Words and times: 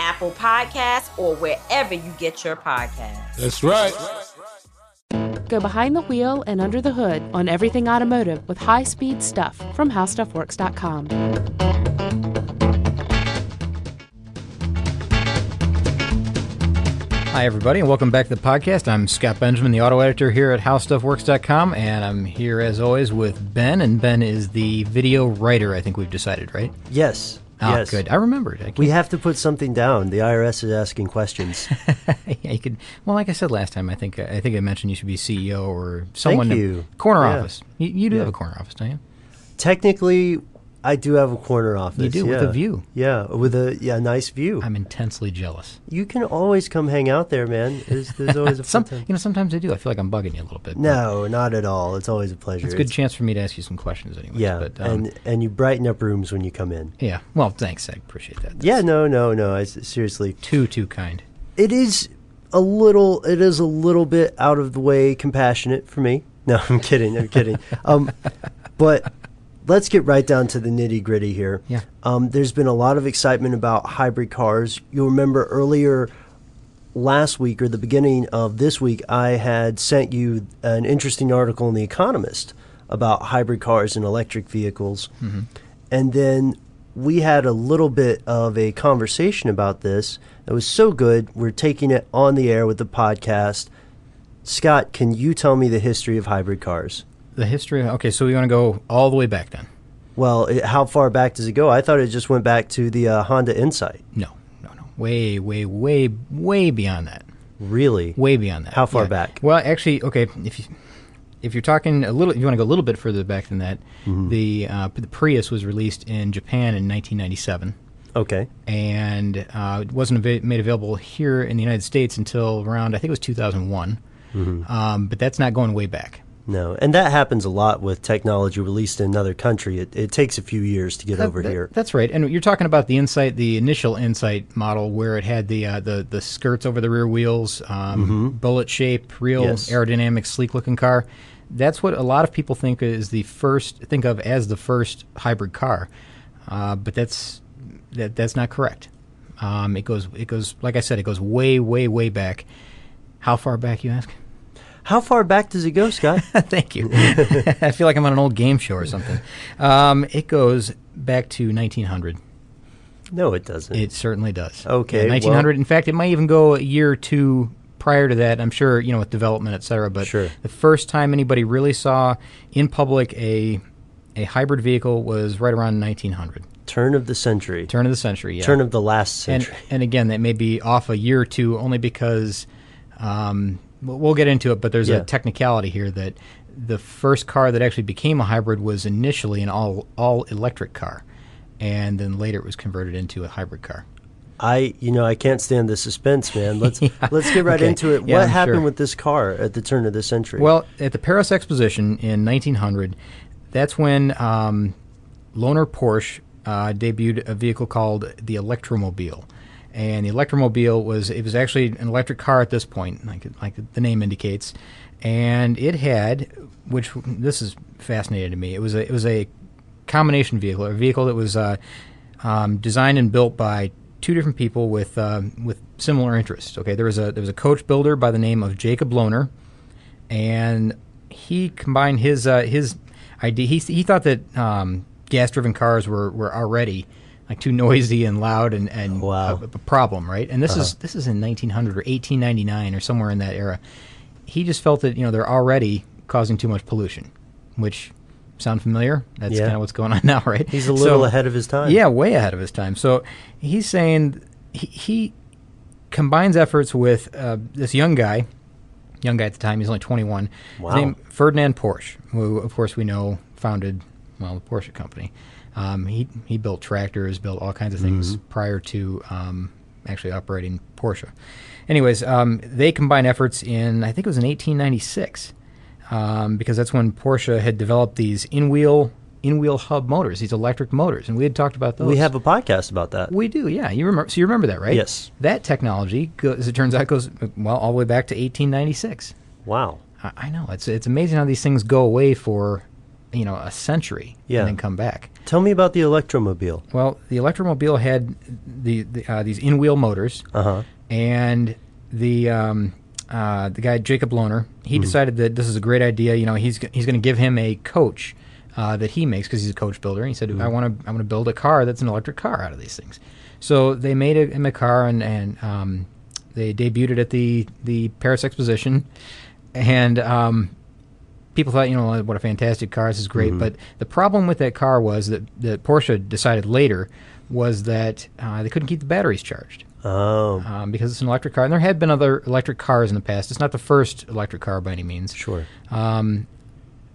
Apple 0.00 0.32
Podcasts, 0.32 1.16
or 1.18 1.36
wherever 1.36 1.94
you 1.94 2.12
get 2.18 2.42
your 2.44 2.56
podcasts. 2.56 3.36
That's 3.36 3.62
right. 3.62 3.92
Go 5.48 5.60
behind 5.60 5.94
the 5.94 6.02
wheel 6.02 6.42
and 6.46 6.60
under 6.60 6.80
the 6.80 6.92
hood 6.92 7.22
on 7.34 7.48
everything 7.48 7.88
automotive 7.88 8.46
with 8.48 8.58
high 8.58 8.84
speed 8.84 9.22
stuff 9.22 9.56
from 9.74 9.90
HowStuffWorks.com. 9.90 11.08
Hi, 17.32 17.46
everybody, 17.46 17.80
and 17.80 17.88
welcome 17.88 18.10
back 18.10 18.28
to 18.28 18.34
the 18.34 18.40
podcast. 18.40 18.86
I'm 18.86 19.08
Scott 19.08 19.40
Benjamin, 19.40 19.72
the 19.72 19.80
auto 19.80 20.00
editor 20.00 20.30
here 20.30 20.50
at 20.50 20.60
HowStuffWorks.com, 20.60 21.74
and 21.74 22.04
I'm 22.04 22.24
here 22.24 22.60
as 22.60 22.80
always 22.80 23.12
with 23.12 23.54
Ben. 23.54 23.80
And 23.80 24.00
Ben 24.00 24.22
is 24.22 24.50
the 24.50 24.84
video 24.84 25.26
writer. 25.26 25.74
I 25.74 25.80
think 25.80 25.96
we've 25.96 26.10
decided, 26.10 26.54
right? 26.54 26.72
Yes. 26.90 27.38
Oh, 27.62 27.76
yes. 27.76 27.90
good. 27.90 28.08
I 28.08 28.14
remembered. 28.14 28.62
I 28.62 28.72
We 28.76 28.88
have 28.88 29.08
to 29.10 29.18
put 29.18 29.36
something 29.36 29.74
down. 29.74 30.10
The 30.10 30.18
IRS 30.18 30.64
is 30.64 30.70
asking 30.72 31.08
questions. 31.08 31.68
yeah, 32.42 32.52
you 32.52 32.58
could. 32.58 32.76
Well, 33.04 33.14
like 33.14 33.28
I 33.28 33.32
said 33.32 33.50
last 33.50 33.72
time, 33.72 33.90
I 33.90 33.94
think 33.94 34.18
I 34.18 34.40
think 34.40 34.56
I 34.56 34.60
mentioned 34.60 34.90
you 34.90 34.96
should 34.96 35.06
be 35.06 35.16
CEO 35.16 35.66
or 35.68 36.06
someone. 36.14 36.48
Thank 36.48 36.58
you. 36.58 36.86
corner 36.98 37.20
Yeah. 37.22 37.38
office. 37.40 37.62
You, 37.78 37.88
you 37.88 38.10
do 38.10 38.16
Yeah. 38.16 38.20
have 38.20 38.28
a 38.28 38.32
corner 38.32 38.56
office, 38.58 38.74
don't 38.74 38.90
you? 38.92 38.98
Technically, 39.58 40.40
I 40.82 40.96
do 40.96 41.14
have 41.14 41.30
a 41.30 41.36
corner 41.36 41.76
office. 41.76 42.02
You 42.04 42.08
do, 42.10 42.26
with 42.26 42.42
a 42.42 42.50
view. 42.50 42.82
Yeah, 42.94 43.26
with 43.26 43.54
a 43.54 43.76
yeah 43.80 43.98
nice 43.98 44.30
view. 44.30 44.60
I'm 44.62 44.76
intensely 44.76 45.30
jealous. 45.30 45.78
you 45.88 46.06
can 46.06 46.22
always 46.24 46.68
come 46.68 46.88
hang 46.88 47.08
out 47.10 47.28
there, 47.30 47.46
man. 47.46 47.82
There's, 47.86 48.08
there's 48.14 48.36
always 48.36 48.58
a 48.60 48.64
Some, 48.70 48.84
fun 48.84 48.98
time. 49.00 49.04
you 49.08 49.12
know, 49.12 49.18
sometimes 49.18 49.54
I 49.54 49.58
do. 49.58 49.72
I 49.72 49.76
feel 49.76 49.90
like 49.90 49.98
I'm 49.98 50.10
bugging 50.10 50.34
you 50.34 50.40
a 50.40 50.44
little 50.44 50.58
bit. 50.60 50.76
No, 50.78 51.26
not 51.26 51.52
at 51.52 51.64
all. 51.64 51.96
It's 51.96 52.08
always 52.08 52.32
a 52.32 52.36
pleasure. 52.36 52.66
it's 52.66 52.74
a 52.74 52.76
good 52.78 52.90
chance 52.90 53.12
for 53.14 53.24
me 53.24 53.34
to 53.34 53.40
ask 53.40 53.56
you 53.56 53.62
some 53.62 53.76
questions, 53.76 54.16
anyway. 54.16 54.36
Yeah, 54.38 54.58
but, 54.58 54.80
um, 54.80 54.90
and 54.90 55.20
and 55.26 55.42
you 55.42 55.50
brighten 55.50 55.86
up 55.86 56.00
rooms 56.02 56.32
when 56.32 56.42
you 56.44 56.50
come 56.50 56.72
in. 56.72 56.94
yeah. 56.98 57.20
Well, 57.34 57.50
thanks. 57.50 57.88
I 57.90 57.94
appreciate 57.94 58.40
that. 58.42 58.62
Yeah, 58.64 58.80
no, 58.80 59.06
no, 59.06 59.34
no. 59.34 59.54
I 59.54 59.62
s 59.62 59.78
seriously, 59.86 60.32
Too 60.34 60.66
too 60.66 60.86
kind. 60.86 61.22
it 61.56 61.72
is 61.72 62.08
a 62.52 62.60
little. 62.60 63.22
It 63.24 63.40
is 63.40 63.58
a 63.58 63.64
little 63.66 64.06
bit 64.06 64.34
out 64.38 64.58
of 64.58 64.72
the 64.72 64.80
way, 64.80 65.14
compassionate 65.14 65.86
for 65.88 66.00
me. 66.00 66.24
No, 66.46 66.58
I'm 66.70 66.80
kidding. 66.80 67.18
I'm 67.18 67.28
kidding. 67.28 67.58
Um, 67.84 68.10
but 68.78 69.12
let's 69.66 69.88
get 69.88 70.04
right 70.04 70.26
down 70.26 70.46
to 70.48 70.60
the 70.60 70.70
nitty 70.70 71.02
gritty 71.02 71.32
here. 71.32 71.62
Yeah. 71.68 71.80
Um, 72.02 72.30
there's 72.30 72.52
been 72.52 72.66
a 72.66 72.74
lot 72.74 72.96
of 72.96 73.06
excitement 73.06 73.54
about 73.54 73.86
hybrid 73.86 74.30
cars. 74.30 74.80
You'll 74.90 75.06
remember 75.06 75.44
earlier 75.44 76.08
last 76.94 77.38
week 77.38 77.62
or 77.62 77.68
the 77.68 77.78
beginning 77.78 78.26
of 78.28 78.58
this 78.58 78.80
week, 78.80 79.02
I 79.08 79.30
had 79.30 79.78
sent 79.78 80.12
you 80.12 80.46
an 80.62 80.84
interesting 80.84 81.32
article 81.32 81.68
in 81.68 81.74
The 81.74 81.84
Economist 81.84 82.52
about 82.88 83.22
hybrid 83.22 83.60
cars 83.60 83.96
and 83.96 84.04
electric 84.04 84.48
vehicles. 84.48 85.08
And 85.90 86.12
then 86.12 86.56
we 86.96 87.20
had 87.20 87.46
a 87.46 87.52
little 87.52 87.88
bit 87.88 88.22
of 88.26 88.58
a 88.58 88.72
conversation 88.72 89.48
about 89.48 89.82
this. 89.82 90.18
It 90.46 90.52
was 90.52 90.66
so 90.66 90.90
good. 90.90 91.34
We're 91.36 91.52
taking 91.52 91.92
it 91.92 92.08
on 92.12 92.34
the 92.34 92.50
air 92.50 92.66
with 92.66 92.78
the 92.78 92.86
podcast. 92.86 93.68
Scott, 94.42 94.92
can 94.92 95.14
you 95.14 95.32
tell 95.34 95.54
me 95.54 95.68
the 95.68 95.78
history 95.78 96.16
of 96.16 96.26
hybrid 96.26 96.60
cars? 96.60 97.04
The 97.40 97.46
history. 97.46 97.82
Okay, 97.82 98.10
so 98.10 98.26
we 98.26 98.34
want 98.34 98.44
to 98.44 98.48
go 98.48 98.82
all 98.90 99.08
the 99.08 99.16
way 99.16 99.24
back 99.26 99.48
then. 99.50 99.66
Well, 100.14 100.44
it, 100.44 100.62
how 100.62 100.84
far 100.84 101.08
back 101.08 101.34
does 101.34 101.46
it 101.46 101.52
go? 101.52 101.70
I 101.70 101.80
thought 101.80 101.98
it 101.98 102.08
just 102.08 102.28
went 102.28 102.44
back 102.44 102.68
to 102.70 102.90
the 102.90 103.08
uh, 103.08 103.22
Honda 103.22 103.58
Insight. 103.58 104.02
No, 104.14 104.28
no, 104.62 104.68
no. 104.74 104.82
Way, 104.98 105.38
way, 105.38 105.64
way, 105.64 106.10
way 106.30 106.70
beyond 106.70 107.06
that. 107.06 107.24
Really? 107.58 108.12
Way 108.18 108.36
beyond 108.36 108.66
that. 108.66 108.74
How 108.74 108.84
far 108.84 109.04
Yeah. 109.04 109.08
back? 109.08 109.38
Well, 109.42 109.56
actually, 109.64 110.02
okay. 110.02 110.26
If 110.44 110.58
you 110.58 110.66
if 111.40 111.54
you're 111.54 111.62
talking 111.62 112.04
a 112.04 112.12
little, 112.12 112.36
you 112.36 112.44
want 112.44 112.52
to 112.52 112.58
go 112.58 112.62
a 112.64 112.68
little 112.68 112.82
bit 112.84 112.98
further 112.98 113.24
back 113.24 113.46
than 113.48 113.58
that. 113.58 113.78
Mm-hmm. 114.04 114.28
The 114.28 114.66
uh, 114.68 114.88
the 114.94 115.06
Prius 115.06 115.50
was 115.50 115.64
released 115.64 116.04
in 116.10 116.32
Japan 116.32 116.74
in 116.74 116.86
1997, 116.88 117.74
Okay. 118.16 118.48
and 118.66 119.46
uh, 119.54 119.78
it 119.82 119.92
wasn't 119.92 120.26
ava- 120.26 120.44
made 120.44 120.60
available 120.60 120.96
here 120.96 121.42
in 121.42 121.56
the 121.56 121.62
United 121.62 121.82
States 121.84 122.18
until 122.18 122.62
around 122.66 122.94
I 122.94 122.98
think 122.98 123.08
it 123.08 123.10
was 123.12 123.18
2001. 123.20 123.98
Mm-hmm. 124.34 124.70
Um, 124.70 125.06
but 125.08 125.18
that's 125.18 125.38
not 125.38 125.54
going 125.54 125.72
way 125.72 125.86
back. 125.86 126.20
No, 126.46 126.76
and 126.80 126.92
that 126.94 127.12
happens 127.12 127.44
a 127.44 127.50
lot 127.50 127.80
with 127.80 128.02
technology 128.02 128.60
released 128.60 128.98
in 129.00 129.06
another 129.06 129.34
country. 129.34 129.78
It, 129.78 129.94
it 129.94 130.10
takes 130.10 130.36
a 130.38 130.42
few 130.42 130.62
years 130.62 130.96
to 130.96 131.06
get 131.06 131.18
That- 131.18 131.28
over 131.28 131.42
that- 131.42 131.50
here. 131.50 131.70
That's 131.72 131.94
right. 131.94 132.10
And 132.10 132.28
you're 132.30 132.40
talking 132.40 132.64
about 132.66 132.86
the 132.88 132.96
Insight, 132.98 133.36
the 133.36 133.56
initial 133.56 133.94
Insight 133.94 134.56
model, 134.56 134.90
where 134.90 135.16
it 135.16 135.24
had 135.24 135.48
the 135.48 135.66
uh, 135.66 135.80
the 135.80 136.06
the 136.08 136.20
skirts 136.20 136.66
over 136.66 136.80
the 136.80 136.90
rear 136.90 137.06
wheels, 137.06 137.62
um, 137.68 138.30
bullet 138.40 138.68
shape, 138.68 139.20
real 139.20 139.42
Mm-hmm. 139.42 139.50
Yes. 139.50 139.70
aerodynamic, 139.70 140.26
sleek 140.26 140.54
looking 140.54 140.76
car. 140.76 141.06
That's 141.50 141.82
what 141.82 141.94
a 141.94 142.02
lot 142.02 142.24
of 142.24 142.32
people 142.32 142.54
think 142.54 142.82
is 142.82 143.10
the 143.10 143.22
first 143.24 143.78
think 143.84 144.04
of 144.04 144.18
as 144.20 144.48
the 144.48 144.56
first 144.56 145.04
hybrid 145.16 145.52
car, 145.52 145.88
uh, 146.48 146.74
but 146.76 146.94
that's 146.94 147.40
that 147.92 148.16
that's 148.16 148.34
not 148.36 148.50
correct. 148.50 148.88
Um, 149.40 149.76
it 149.76 149.82
goes 149.84 150.08
it 150.14 150.26
goes 150.26 150.54
like 150.62 150.76
I 150.76 150.80
said, 150.80 150.98
it 150.98 151.02
goes 151.04 151.20
way 151.20 151.60
way 151.60 151.86
way 151.88 152.08
back. 152.08 152.44
How 153.20 153.36
far 153.36 153.56
back, 153.56 153.84
you 153.84 153.90
ask? 153.90 154.10
How 154.90 155.00
far 155.00 155.22
back 155.22 155.50
does 155.50 155.64
it 155.64 155.70
go, 155.70 155.88
Scott? 155.90 156.20
Thank 156.34 156.74
you. 156.74 156.90
I 156.92 157.70
feel 157.70 157.86
like 157.86 157.96
I'm 157.96 158.04
on 158.06 158.12
an 158.12 158.18
old 158.18 158.34
game 158.34 158.58
show 158.58 158.74
or 158.74 158.86
something. 158.86 159.20
Um, 159.60 160.04
it 160.10 160.26
goes 160.26 160.72
back 160.96 161.28
to 161.30 161.52
1900. 161.54 162.18
no, 163.12 163.32
it 163.34 163.44
doesn't. 163.44 163.76
It 163.76 163.92
certainly 163.92 164.32
does. 164.32 164.66
Okay, 164.66 165.04
Yeah, 165.04 165.10
1900. 165.10 165.54
In 165.54 165.64
fact, 165.64 165.86
it 165.86 165.94
might 165.94 166.10
even 166.10 166.26
go 166.26 166.56
a 166.56 166.60
year 166.60 166.90
or 166.90 166.96
two 166.96 167.52
prior 167.78 168.08
to 168.08 168.16
that. 168.16 168.40
I'm 168.40 168.50
sure, 168.50 168.80
you 168.80 168.90
know, 168.90 168.98
with 168.98 169.10
development, 169.10 169.54
et 169.54 169.62
cetera. 169.62 169.90
But 169.92 170.08
Sure. 170.08 170.28
the 170.42 170.48
first 170.48 170.88
time 170.88 171.12
anybody 171.12 171.44
really 171.44 171.72
saw 171.72 172.16
in 172.50 172.66
public 172.66 173.12
a 173.14 173.60
a 174.16 174.24
hybrid 174.24 174.60
vehicle 174.60 175.04
was 175.04 175.38
right 175.38 175.54
around 175.54 175.78
1900, 175.80 176.42
Turn 176.66 176.96
of 176.96 177.06
the 177.06 177.14
century. 177.14 177.64
turn 177.68 177.86
of 177.86 177.92
the 177.92 177.96
century. 177.96 178.38
Yeah. 178.38 178.42
Turn 178.44 178.60
of 178.60 178.72
the 178.72 178.80
last 178.82 179.28
and 179.28 179.44
century. 179.44 179.56
and 179.70 179.84
again, 179.84 180.08
that 180.08 180.18
may 180.18 180.32
be 180.32 180.60
off 180.60 180.90
a 180.90 180.98
year 180.98 181.20
or 181.20 181.24
two, 181.24 181.56
only 181.60 181.78
because 181.78 182.48
um, 182.98 183.60
we'll 183.82 184.14
get 184.14 184.28
into 184.28 184.52
it. 184.52 184.60
But 184.60 184.72
there's 184.72 184.88
Yeah. 184.88 184.96
a 184.98 185.04
technicality 185.04 185.70
here 185.70 185.90
that 185.90 186.14
the 186.66 186.78
first 186.78 187.26
car 187.26 187.50
that 187.52 187.62
actually 187.62 187.84
became 187.84 188.20
a 188.20 188.24
hybrid 188.24 188.60
was 188.60 188.84
initially 188.86 189.42
an 189.42 189.48
all 189.48 189.86
all 189.96 190.24
electric 190.24 190.72
car, 190.72 191.04
and 191.58 191.98
then 191.98 192.18
later 192.18 192.38
it 192.38 192.44
was 192.44 192.56
converted 192.56 192.94
into 192.94 193.24
a 193.24 193.28
hybrid 193.28 193.62
car. 193.62 193.84
I, 194.42 194.72
you 194.80 194.90
know, 194.90 195.04
I 195.04 195.16
can't 195.16 195.38
stand 195.40 195.68
the 195.68 195.76
suspense, 195.76 196.34
man. 196.34 196.58
Let's 196.60 196.80
let's 197.10 197.30
get 197.32 197.44
right 197.44 197.60
Okay. 197.60 197.68
into 197.68 197.94
it. 197.94 198.06
Yeah, 198.08 198.16
what 198.16 198.22
I'm 198.24 198.28
happened 198.30 198.56
sure. 198.56 198.62
with 198.62 198.76
this 198.76 198.94
car 198.94 199.32
at 199.32 199.52
the 199.54 199.60
turn 199.62 199.84
of 199.86 199.92
the 199.92 200.02
century? 200.02 200.40
Well, 200.40 200.64
at 200.78 200.92
the 200.92 200.98
Paris 200.98 201.30
Exposition 201.30 201.98
in 201.98 202.24
1900, 202.24 202.96
that's 203.50 203.76
when 203.76 204.14
um, 204.18 204.74
Lohner 205.36 205.66
Porsche 205.66 206.20
uh, 206.46 206.72
debuted 206.72 207.28
a 207.28 207.34
vehicle 207.34 207.66
called 207.66 208.12
the 208.20 208.36
Electromobile. 208.36 209.24
And 209.72 210.04
the 210.04 210.10
Electromobile 210.10 210.84
was 210.84 211.10
it 211.10 211.22
was 211.22 211.34
actually 211.34 211.66
an 211.66 211.88
electric 211.88 212.18
car 212.18 212.40
at 212.40 212.50
this 212.50 212.64
point, 212.64 213.06
like 213.06 213.26
like 213.40 213.54
the 213.72 213.80
name 213.80 214.02
indicates, 214.02 214.54
and 215.02 215.58
it 215.58 215.76
had, 215.76 216.30
which 216.66 216.90
this 217.06 217.40
is 217.42 217.56
fascinating 217.78 218.30
to 218.30 218.36
me. 218.36 218.54
It 218.54 218.60
was 218.60 218.74
a 218.74 218.86
it 218.86 218.90
was 218.90 219.06
a 219.06 219.28
combination 219.86 220.38
vehicle, 220.38 220.66
a 220.66 220.72
vehicle 220.72 221.06
that 221.06 221.14
was 221.14 221.36
uh, 221.36 221.56
um, 222.22 222.58
designed 222.58 222.98
and 222.98 223.10
built 223.10 223.36
by 223.36 223.70
two 224.00 224.14
different 224.14 224.36
people 224.36 224.68
with 224.68 224.96
uh, 224.98 225.22
with 225.42 225.60
similar 225.78 226.16
interests. 226.16 226.58
Okay, 226.58 226.74
there 226.74 226.86
was 226.86 226.98
a 226.98 227.12
there 227.12 227.20
was 227.22 227.28
a 227.28 227.34
coach 227.34 227.66
builder 227.66 227.96
by 227.96 228.10
the 228.10 228.18
name 228.18 228.42
of 228.42 228.56
Jacob 228.56 228.90
Lohner, 228.90 229.30
and 230.08 230.74
he 231.10 231.50
combined 231.50 232.00
his 232.00 232.26
uh, 232.26 232.42
his 232.42 232.76
idea. 233.22 233.46
He 233.46 233.58
he 233.58 233.82
thought 233.82 234.04
that 234.04 234.36
um, 234.36 234.86
gas 235.08 235.30
driven 235.30 235.52
cars 235.52 235.86
were 235.86 236.10
were 236.10 236.34
already 236.34 236.86
like 237.30 237.40
too 237.40 237.52
noisy 237.52 238.04
and 238.04 238.20
loud 238.20 238.52
and 238.52 238.68
and 238.68 239.00
Wow. 239.00 239.36
a, 239.40 239.44
a 239.44 239.48
problem, 239.48 240.10
right? 240.10 240.28
And 240.28 240.42
this 240.42 240.52
is 240.56 240.72
Uh-huh. 240.72 240.78
this 240.80 240.94
is 240.94 241.06
in 241.06 241.20
1900 241.22 241.70
or 241.76 241.84
1899 241.86 242.74
or 242.74 242.80
somewhere 242.80 243.08
in 243.10 243.18
that 243.18 243.34
era. 243.34 243.58
He 244.26 244.44
just 244.44 244.62
felt 244.62 244.82
that 244.82 244.96
you 244.98 245.04
know 245.04 245.10
they're 245.10 245.28
already 245.30 245.84
causing 246.08 246.36
too 246.36 246.48
much 246.48 246.66
pollution, 246.66 247.10
which 247.56 247.92
sound 248.38 248.62
familiar? 248.62 249.04
That's 249.18 249.34
Yeah. 249.34 249.42
kind 249.44 249.54
of 249.54 249.60
what's 249.60 249.72
going 249.72 249.92
on 249.92 250.00
now, 250.04 250.22
right? 250.26 250.48
He's 250.48 250.66
a 250.68 250.72
little 250.72 251.04
ahead 251.04 251.26
of 251.26 251.32
his 251.34 251.46
time. 251.46 251.70
Yeah, 251.70 251.86
way 251.88 252.14
ahead 252.14 252.34
of 252.34 252.40
his 252.40 252.50
time. 252.50 252.74
So 252.74 253.02
he's 253.38 253.68
saying 253.68 254.22
he, 254.52 254.66
he 254.66 255.12
combines 255.90 256.36
efforts 256.36 256.74
with 256.74 257.14
uh, 257.14 257.36
this 257.54 257.74
young 257.74 257.94
guy, 257.94 258.26
young 259.02 259.16
guy 259.18 259.24
at 259.26 259.34
the 259.34 259.38
time. 259.38 259.60
He's 259.60 259.68
only 259.68 259.78
21. 259.78 260.28
Wow. 260.58 260.68
His 260.70 260.76
name 260.76 260.94
Ferdinand 261.04 261.56
Porsche, 261.56 261.96
who 262.12 262.38
of 262.38 262.54
course 262.54 262.76
we 262.76 262.84
know 262.84 263.18
founded 263.36 263.82
well 264.18 264.34
the 264.34 264.40
Porsche 264.40 264.72
company. 264.72 265.12
Um, 265.56 265.86
he 265.86 266.08
he 266.26 266.38
built 266.38 266.60
tractors, 266.60 267.18
built 267.18 267.40
all 267.42 267.52
kinds 267.52 267.74
of 267.74 267.80
things 267.80 268.16
Mhm. 268.16 268.20
prior 268.28 268.60
to 268.60 269.02
um, 269.10 269.50
actually 269.86 270.12
operating 270.12 270.60
Porsche. 270.76 271.08
Anyways, 271.68 272.02
um, 272.02 272.40
they 272.44 272.72
combined 272.72 273.06
efforts 273.06 273.42
in 273.42 273.82
I 273.84 273.92
think 273.92 274.06
it 274.06 274.10
was 274.10 274.18
in 274.18 274.24
1896 274.24 275.32
um, 275.90 276.36
because 276.36 276.56
that's 276.56 276.72
when 276.72 276.92
Porsche 276.92 277.40
had 277.40 277.58
developed 277.58 277.96
these 277.96 278.24
in-wheel 278.26 278.92
in-wheel 279.22 279.58
hub 279.58 279.86
motors, 279.86 280.20
these 280.20 280.32
electric 280.32 280.72
motors, 280.72 281.06
and 281.08 281.18
we 281.18 281.24
had 281.24 281.36
talked 281.36 281.54
about 281.54 281.76
those. 281.76 281.86
We 281.88 281.98
have 281.98 282.14
a 282.14 282.20
podcast 282.20 282.70
about 282.70 282.92
that. 282.92 283.12
We 283.12 283.28
do, 283.28 283.48
yeah. 283.48 283.70
You 283.70 283.84
remember? 283.84 284.08
So 284.08 284.18
you 284.18 284.24
remember 284.26 284.46
that, 284.46 284.62
right? 284.62 284.74
Yes. 284.74 285.10
That 285.20 285.44
technology, 285.44 286.10
go, 286.16 286.32
as 286.32 286.48
it 286.48 286.54
turns 286.54 286.74
out, 286.74 286.86
goes 286.86 287.10
well 287.36 287.56
all 287.58 287.72
the 287.72 287.76
way 287.76 287.84
back 287.84 288.06
to 288.06 288.14
1896. 288.14 289.12
Wow. 289.44 289.78
I, 290.02 290.12
I 290.16 290.30
know 290.30 290.46
it's 290.48 290.68
it's 290.68 290.86
amazing 290.86 291.18
how 291.18 291.26
these 291.26 291.42
things 291.42 291.62
go 291.64 291.82
away 291.82 292.14
for, 292.14 292.62
you 293.12 293.24
know, 293.24 293.34
a 293.36 293.50
century 293.50 294.16
Yeah. 294.28 294.40
and 294.40 294.48
then 294.48 294.56
come 294.56 294.76
back. 294.76 295.10
Tell 295.26 295.40
me 295.40 295.50
about 295.50 295.72
the 295.72 295.80
Electromobile. 295.80 296.62
Well, 296.72 296.98
the 297.08 297.16
Electromobile 297.16 297.80
had 297.80 298.14
the, 298.64 298.82
the 298.82 299.06
uh, 299.12 299.22
these 299.22 299.38
in-wheel 299.38 299.76
motors, 299.76 300.22
Uh-huh. 300.32 300.62
and 300.88 301.54
the 301.92 302.30
um, 302.30 302.72
uh, 303.08 303.48
the 303.48 303.60
guy 303.60 303.78
Jacob 303.78 304.10
Lohner, 304.10 304.46
he 304.64 304.78
Mhm. 304.78 304.82
decided 304.82 305.16
that 305.16 305.34
this 305.34 305.48
is 305.48 305.56
a 305.56 305.60
great 305.60 305.82
idea. 305.82 306.14
You 306.14 306.26
know, 306.26 306.34
he's 306.36 306.58
he's 306.72 306.86
going 306.86 306.94
to 306.94 307.00
give 307.00 307.18
him 307.18 307.36
a 307.38 307.56
coach 307.64 308.14
uh, 308.56 308.76
that 308.76 308.92
he 308.92 309.06
makes 309.06 309.26
because 309.28 309.42
he's 309.42 309.50
a 309.50 309.54
coach 309.54 309.80
builder. 309.80 310.02
And 310.02 310.08
he 310.08 310.14
said, 310.14 310.28
Mhm. 310.30 310.40
"I 310.40 310.48
want 310.48 310.80
to 310.80 310.86
I 310.88 310.90
want 310.90 310.98
to 311.00 311.04
build 311.04 311.26
a 311.28 311.32
car 311.32 311.64
that's 311.64 311.82
an 311.82 311.88
electric 311.88 312.16
car 312.16 312.42
out 312.42 312.52
of 312.52 312.60
these 312.60 312.76
things." 312.76 313.00
So 313.40 313.74
they 313.74 313.94
made 313.94 314.16
a, 314.16 314.26
him 314.26 314.46
a 314.46 314.52
car, 314.52 314.86
and 314.86 315.02
and 315.02 315.36
um, 315.42 315.86
they 316.34 316.54
debuted 316.54 316.90
it 316.90 316.98
at 317.00 317.10
the 317.10 317.46
the 317.64 317.88
Paris 318.00 318.22
Exposition, 318.24 318.84
and 319.54 319.98
um, 319.98 320.50
people 321.40 321.52
thought, 321.52 321.70
you 321.70 321.76
know, 321.76 322.02
what 322.02 322.16
a 322.16 322.20
fantastic 322.20 322.70
car. 322.70 322.88
This 322.88 322.98
is 322.98 323.08
great. 323.08 323.32
Mhm. 323.32 323.38
But 323.38 323.56
the 323.78 323.86
problem 323.86 324.26
with 324.26 324.38
that 324.38 324.54
car 324.54 324.80
was 324.80 325.06
that, 325.08 325.22
that 325.40 325.62
Porsche 325.62 326.06
decided 326.06 326.44
later 326.44 326.88
was 327.30 327.62
that 327.62 328.08
uh, 328.18 328.42
they 328.42 328.50
couldn't 328.50 328.68
keep 328.68 328.80
the 328.80 328.86
batteries 328.86 329.22
charged. 329.22 329.64
Oh. 329.82 330.40
Um, 330.40 330.70
because 330.70 330.92
it's 330.92 331.00
an 331.00 331.08
electric 331.08 331.32
car. 331.32 331.44
And 331.44 331.52
there 331.52 331.60
had 331.60 331.78
been 331.78 331.90
other 331.90 332.22
electric 332.26 332.58
cars 332.58 332.90
in 332.90 332.94
the 332.94 333.00
past. 333.00 333.30
It's 333.30 333.40
not 333.40 333.52
the 333.52 333.58
first 333.58 334.06
electric 334.08 334.42
car 334.42 334.60
by 334.60 334.72
any 334.72 334.82
means. 334.82 335.14
Sure. 335.14 335.46
Um, 335.70 336.26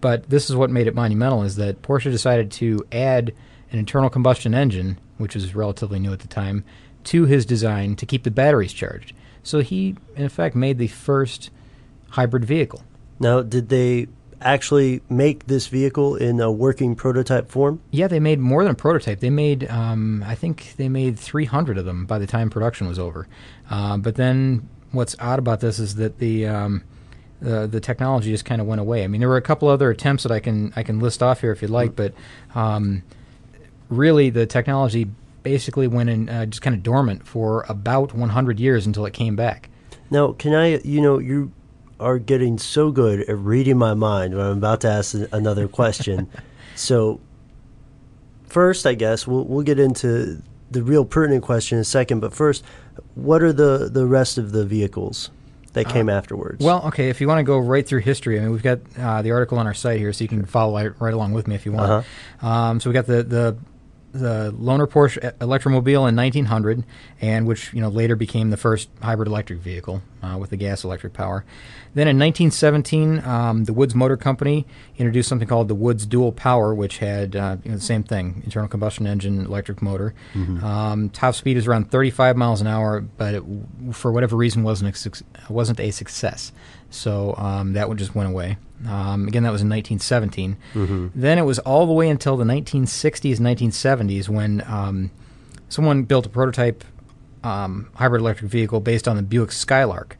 but 0.01 0.29
this 0.29 0.49
is 0.49 0.55
what 0.55 0.69
made 0.69 0.85
it 0.85 0.93
monumental 0.93 1.41
is 1.41 1.55
that 1.55 1.81
Porsche 1.81 2.11
decided 2.11 2.51
to 2.51 2.85
add 2.91 3.33
an 3.71 3.79
internal 3.79 4.11
combustion 4.11 4.53
engine, 4.53 4.99
which 5.17 5.33
was 5.33 5.55
relatively 5.55 5.97
new 5.97 6.13
at 6.13 6.19
the 6.19 6.27
time, 6.27 6.63
to 7.05 7.25
his 7.25 7.45
design 7.45 7.95
to 7.95 8.05
keep 8.05 8.23
the 8.23 8.29
batteries 8.31 8.73
charged. 8.73 9.13
So 9.41 9.61
he, 9.61 9.95
in 10.15 10.25
effect, 10.25 10.55
made 10.55 10.77
the 10.77 10.87
first 10.87 11.49
hybrid 12.11 12.45
vehicle. 12.45 12.83
Now, 13.19 13.41
did 13.41 13.69
they 13.69 14.07
actually 14.41 15.01
make 15.09 15.47
this 15.47 15.67
vehicle 15.67 16.15
in 16.15 16.39
a 16.39 16.51
working 16.51 16.95
prototype 16.95 17.49
form? 17.49 17.81
Yeah, 17.91 18.07
they 18.07 18.19
made 18.19 18.39
more 18.39 18.63
than 18.63 18.73
a 18.73 18.75
prototype. 18.75 19.19
They 19.19 19.29
made, 19.29 19.69
um, 19.69 20.23
I 20.25 20.35
think, 20.35 20.73
they 20.77 20.89
made 20.89 21.17
300 21.17 21.77
of 21.77 21.85
them 21.85 22.05
by 22.05 22.19
the 22.19 22.27
time 22.27 22.49
production 22.49 22.87
was 22.87 22.99
over. 22.99 23.27
Uh, 23.69 23.97
but 23.97 24.15
then, 24.15 24.67
what's 24.91 25.15
odd 25.19 25.39
about 25.39 25.59
this 25.59 25.79
is 25.79 25.95
that 25.95 26.19
the 26.19 26.47
um, 26.47 26.83
the, 27.41 27.67
the 27.67 27.79
technology 27.79 28.31
just 28.31 28.45
kind 28.45 28.61
of 28.61 28.67
went 28.67 28.81
away. 28.81 29.03
I 29.03 29.07
mean, 29.07 29.19
there 29.19 29.29
were 29.29 29.37
a 29.37 29.41
couple 29.41 29.67
other 29.67 29.89
attempts 29.89 30.23
that 30.23 30.31
I 30.31 30.39
can 30.39 30.73
I 30.75 30.83
can 30.83 30.99
list 30.99 31.21
off 31.21 31.41
here 31.41 31.51
if 31.51 31.61
you'd 31.61 31.71
like, 31.71 31.95
but 31.95 32.13
um, 32.53 33.03
really, 33.89 34.29
the 34.29 34.45
technology 34.45 35.09
basically 35.43 35.87
went 35.87 36.09
in 36.09 36.27
uh, 36.27 36.45
just 36.45 36.61
kind 36.61 36.75
of 36.75 36.81
dormant 36.81 37.27
for 37.27 37.65
about 37.69 38.13
100 38.15 38.59
years 38.59 38.87
until 38.87 39.05
it 39.05 39.13
came 39.13 39.35
back. 39.35 39.69
Now, 40.09 40.31
can 40.33 40.53
I, 40.53 40.77
you 40.79 41.01
know, 41.01 41.19
you 41.19 41.51
are 41.99 42.19
getting 42.19 42.57
so 42.57 42.91
good 42.91 43.21
at 43.21 43.37
reading 43.37 43.77
my 43.77 43.93
mind 43.93 44.35
when 44.35 44.45
I'm 44.45 44.57
about 44.57 44.81
to 44.81 44.89
ask 44.89 45.15
another 45.31 45.67
question. 45.67 46.29
so, 46.75 47.19
first, 48.47 48.85
I 48.85 48.93
guess 48.93 49.27
we'll 49.27 49.45
we'll 49.45 49.63
get 49.63 49.79
into 49.79 50.41
the 50.71 50.83
real 50.83 51.05
pertinent 51.05 51.43
question 51.43 51.77
in 51.77 51.81
a 51.81 51.85
second. 51.85 52.19
But 52.19 52.33
first, 52.33 52.63
what 53.15 53.41
are 53.41 53.53
the 53.53 53.89
the 53.91 54.05
rest 54.05 54.37
of 54.37 54.51
the 54.51 54.65
vehicles 54.65 55.29
that 55.73 55.87
came 55.87 56.09
Uh, 56.09 56.13
afterwards? 56.13 56.63
Well, 56.63 56.85
okay, 56.87 57.09
if 57.09 57.21
you 57.21 57.27
want 57.27 57.39
to 57.39 57.43
go 57.43 57.57
right 57.57 57.85
through 57.87 58.01
history, 58.01 58.37
I 58.39 58.43
mean, 58.43 58.51
we've 58.51 58.63
got 58.63 58.79
uh, 58.97 59.21
the 59.21 59.31
article 59.31 59.57
on 59.57 59.67
our 59.67 59.73
site 59.73 59.99
here, 59.99 60.11
so 60.13 60.23
you 60.23 60.27
can 60.27 60.45
follow 60.45 60.75
right, 60.75 60.91
right 60.99 61.13
along 61.13 61.33
with 61.33 61.47
me 61.47 61.55
if 61.55 61.65
you 61.65 61.71
want. 61.71 61.91
Uh-huh. 61.91 62.47
Um, 62.47 62.79
so 62.79 62.89
we 62.89 62.93
got 62.93 63.05
the 63.05 63.23
the 63.23 63.57
the 64.19 64.53
Lohner 64.59 64.87
Porsche 64.87 65.19
Electromobile 65.39 66.07
in 66.09 66.15
1900, 66.15 66.83
and 67.21 67.45
which 67.45 67.73
you 67.73 67.81
know 67.81 67.89
later 67.89 68.15
became 68.15 68.49
the 68.49 68.57
first 68.57 68.89
hybrid 69.01 69.27
electric 69.27 69.59
vehicle 69.59 70.01
uh, 70.23 70.37
with 70.37 70.49
the 70.49 70.57
gas 70.57 70.83
electric 70.83 71.13
power. 71.13 71.45
Then 71.93 72.07
in 72.07 72.17
1917, 72.19 73.23
um, 73.25 73.63
the 73.65 73.73
Woods 73.73 73.95
Motor 73.95 74.17
Company 74.17 74.65
introduced 74.97 75.29
something 75.29 75.47
called 75.47 75.67
the 75.67 75.75
Woods 75.75 76.05
Dual 76.05 76.31
Power, 76.31 76.73
which 76.73 76.97
had 76.99 77.35
uh, 77.35 77.57
you 77.63 77.71
know, 77.71 77.77
the 77.77 77.83
same 77.83 78.03
thing: 78.03 78.41
internal 78.45 78.67
combustion 78.69 79.07
engine, 79.07 79.45
electric 79.45 79.81
motor. 79.81 80.13
Mhm. 80.33 80.63
Um, 80.63 81.09
top 81.09 81.35
speed 81.35 81.57
is 81.57 81.67
around 81.67 81.91
35 81.91 82.37
miles 82.37 82.61
an 82.61 82.67
hour, 82.67 83.01
but 83.01 83.35
it, 83.35 83.43
for 83.91 84.11
whatever 84.11 84.35
reason 84.35 84.63
wasn't 84.63 84.95
a, 85.05 85.53
wasn't 85.53 85.79
a 85.79 85.91
success. 85.91 86.51
So 86.89 87.35
um, 87.37 87.73
that 87.73 87.87
one 87.87 87.97
just 87.97 88.15
went 88.15 88.29
away. 88.29 88.57
Um, 88.87 89.27
again, 89.27 89.43
that 89.43 89.51
was 89.51 89.61
in 89.61 89.69
1917. 89.69 90.57
Mhm. 90.73 91.11
Then 91.15 91.37
it 91.37 91.43
was 91.43 91.59
all 91.59 91.85
the 91.85 91.93
way 91.93 92.09
until 92.09 92.35
the 92.37 92.43
1960s, 92.45 93.39
1970s 93.39 94.27
when 94.29 94.63
um, 94.67 95.11
someone 95.69 96.03
built 96.03 96.25
a 96.25 96.29
prototype 96.29 96.83
um, 97.43 97.89
hybrid 97.95 98.21
electric 98.21 98.49
vehicle 98.51 98.79
based 98.79 99.07
on 99.07 99.15
the 99.15 99.21
Buick 99.21 99.51
Skylark, 99.51 100.17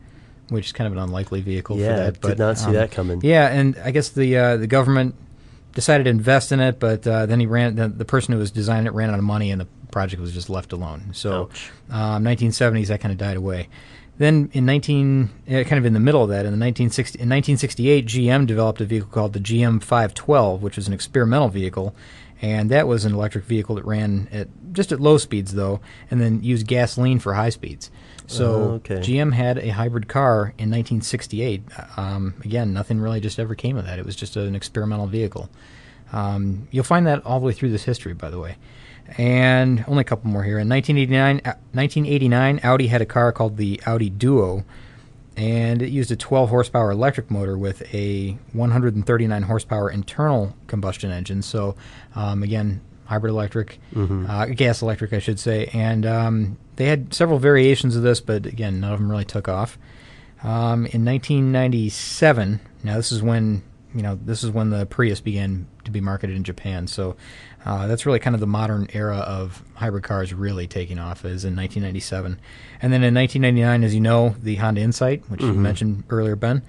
which 0.50 0.68
is 0.68 0.72
kind 0.72 0.86
of 0.88 0.94
an 0.94 1.00
unlikely 1.00 1.42
vehicle 1.42 1.78
Yeah, 1.78 1.88
for 1.90 1.96
that. 2.04 2.22
but, 2.22 2.28
did 2.30 2.40
not 2.40 2.58
see 2.58 2.68
um, 2.68 2.74
that 2.74 2.92
coming. 2.92 3.20
Yeah, 3.24 3.48
and 3.48 3.76
I 3.84 3.92
guess 3.92 4.10
the 4.10 4.38
uh, 4.38 4.58
the 4.58 4.68
government 4.68 5.16
decided 5.74 6.06
to 6.06 6.10
invest 6.10 6.52
in 6.52 6.60
it, 6.62 6.80
but 6.80 7.06
uh, 7.06 7.26
then 7.26 7.40
he 7.40 7.46
ran. 7.48 7.76
The, 7.76 7.88
the 7.90 8.06
person 8.06 8.34
who 8.34 8.40
was 8.40 8.52
designing 8.52 8.86
it 8.88 8.94
ran 8.94 9.10
out 9.10 9.18
of 9.18 9.24
money, 9.26 9.52
and 9.52 9.60
the 9.60 9.68
project 9.92 10.22
was 10.22 10.32
just 10.34 10.50
left 10.50 10.72
alone. 10.72 11.10
So, 11.14 11.50
um, 11.90 12.24
1970s 12.24 12.88
that 12.88 13.02
kind 13.02 13.12
of 13.12 13.18
died 13.18 13.38
away. 13.38 13.70
Then 14.18 14.50
in 14.54 14.66
19, 14.66 15.30
uh, 15.48 15.64
kind 15.64 15.74
of 15.74 15.86
in 15.86 15.94
the 15.94 16.00
middle 16.00 16.24
of 16.24 16.30
that, 16.30 16.46
in 16.46 16.58
the 16.58 16.66
1960, 16.66 17.18
in 17.20 17.30
1968, 17.30 18.06
GM 18.06 18.48
developed 18.48 18.80
a 18.80 18.86
vehicle 18.86 19.10
called 19.10 19.34
the 19.34 19.40
GM 19.40 19.84
512, 19.84 20.62
which 20.62 20.78
was 20.78 20.88
an 20.88 20.94
experimental 20.94 21.50
vehicle, 21.50 21.94
and 22.42 22.72
that 22.72 22.88
was 22.88 23.04
an 23.04 23.14
electric 23.14 23.44
vehicle 23.44 23.76
that 23.76 23.86
ran 23.86 24.28
at 24.32 24.48
just 24.72 24.92
at 24.92 25.00
low 25.00 25.18
speeds 25.18 25.54
though, 25.54 25.80
and 26.10 26.22
then 26.22 26.42
used 26.44 26.68
gasoline 26.68 27.20
for 27.20 27.34
high 27.34 27.50
speeds. 27.50 27.90
So 28.28 28.46
Oh, 28.54 28.72
okay. 28.76 28.98
GM 29.00 29.34
had 29.34 29.58
a 29.58 29.70
hybrid 29.70 30.08
car 30.08 30.54
in 30.58 30.70
1968. 30.72 31.64
Um, 31.98 32.34
again, 32.44 32.74
nothing 32.74 33.00
really 33.00 33.20
just 33.20 33.40
ever 33.40 33.54
came 33.56 33.78
of 33.78 33.86
that. 33.86 34.00
It 34.00 34.06
was 34.06 34.16
just 34.16 34.36
an 34.36 34.56
experimental 34.56 35.08
vehicle. 35.08 35.50
Um, 36.12 36.68
you'll 36.72 36.84
find 36.84 37.06
that 37.08 37.26
all 37.26 37.40
the 37.40 37.46
way 37.46 37.54
through 37.54 37.72
this 37.72 37.84
history, 37.84 38.14
by 38.14 38.30
the 38.30 38.40
way. 38.40 38.58
And 39.18 39.86
only 39.88 40.02
a 40.02 40.04
couple 40.04 40.30
more 40.30 40.44
here. 40.44 40.58
In 40.60 40.68
1989, 40.68 41.38
uh, 41.46 41.54
1989, 41.74 42.60
Audi 42.64 42.88
had 42.88 43.02
a 43.02 43.06
car 43.06 43.32
called 43.32 43.58
the 43.58 43.80
Audi 43.86 44.10
Duo, 44.10 44.64
and 45.38 45.82
it 45.82 45.90
used 45.90 46.12
a 46.12 46.16
12 46.16 46.50
horsepower 46.50 46.92
electric 46.92 47.30
motor 47.30 47.58
with 47.58 47.84
a 47.94 48.38
139 48.54 49.44
horsepower 49.44 49.90
internal 49.90 50.56
combustion 50.68 51.12
engine. 51.12 51.42
So, 51.42 51.76
um, 52.16 52.42
again, 52.42 52.82
hybrid 53.06 53.32
electric, 53.32 53.80
Mhm. 53.94 54.28
uh, 54.28 54.46
gas 54.48 54.82
electric, 54.82 55.14
I 55.14 55.20
should 55.20 55.40
say. 55.40 55.70
And 55.74 56.06
um, 56.06 56.58
they 56.78 56.86
had 56.86 57.14
several 57.14 57.38
variations 57.38 57.96
of 57.96 58.02
this, 58.02 58.20
but 58.20 58.46
again, 58.48 58.80
none 58.80 58.92
of 58.94 59.00
them 59.00 59.12
really 59.12 59.26
took 59.26 59.48
off. 59.48 59.78
Um, 60.44 60.86
in 60.88 61.04
1997, 61.06 62.60
now 62.84 62.96
this 62.98 63.12
is 63.12 63.22
when 63.22 63.62
you 63.96 64.02
know, 64.02 64.20
this 64.24 64.44
is 64.44 64.52
when 64.52 64.70
the 64.72 64.86
Prius 64.86 65.22
began 65.22 65.68
to 65.86 65.92
be 65.92 66.02
marketed 66.02 66.36
in 66.36 66.44
Japan. 66.44 66.86
So 66.88 67.16
uh, 67.66 67.88
that's 67.88 68.06
really 68.06 68.20
kind 68.20 68.36
of 68.36 68.40
the 68.42 68.48
modern 68.48 68.88
era 68.94 69.18
of 69.20 69.64
hybrid 69.75 70.04
cars 70.04 70.34
really 70.34 70.68
taking 70.68 71.00
off, 71.00 71.20
is 71.25 71.46
in 71.46 71.56
1997. 71.56 72.40
And 72.82 72.92
then 72.94 73.04
in 73.04 73.14
1999, 73.16 73.84
as 73.84 73.96
you 73.96 74.02
know, 74.02 74.36
the 74.44 74.56
Honda 74.56 74.82
Insight, 74.82 75.24
which 75.30 75.42
you 75.42 75.54
Mhm. 75.54 75.58
mentioned 75.58 76.04
earlier, 76.10 76.36
Ben. 76.36 76.62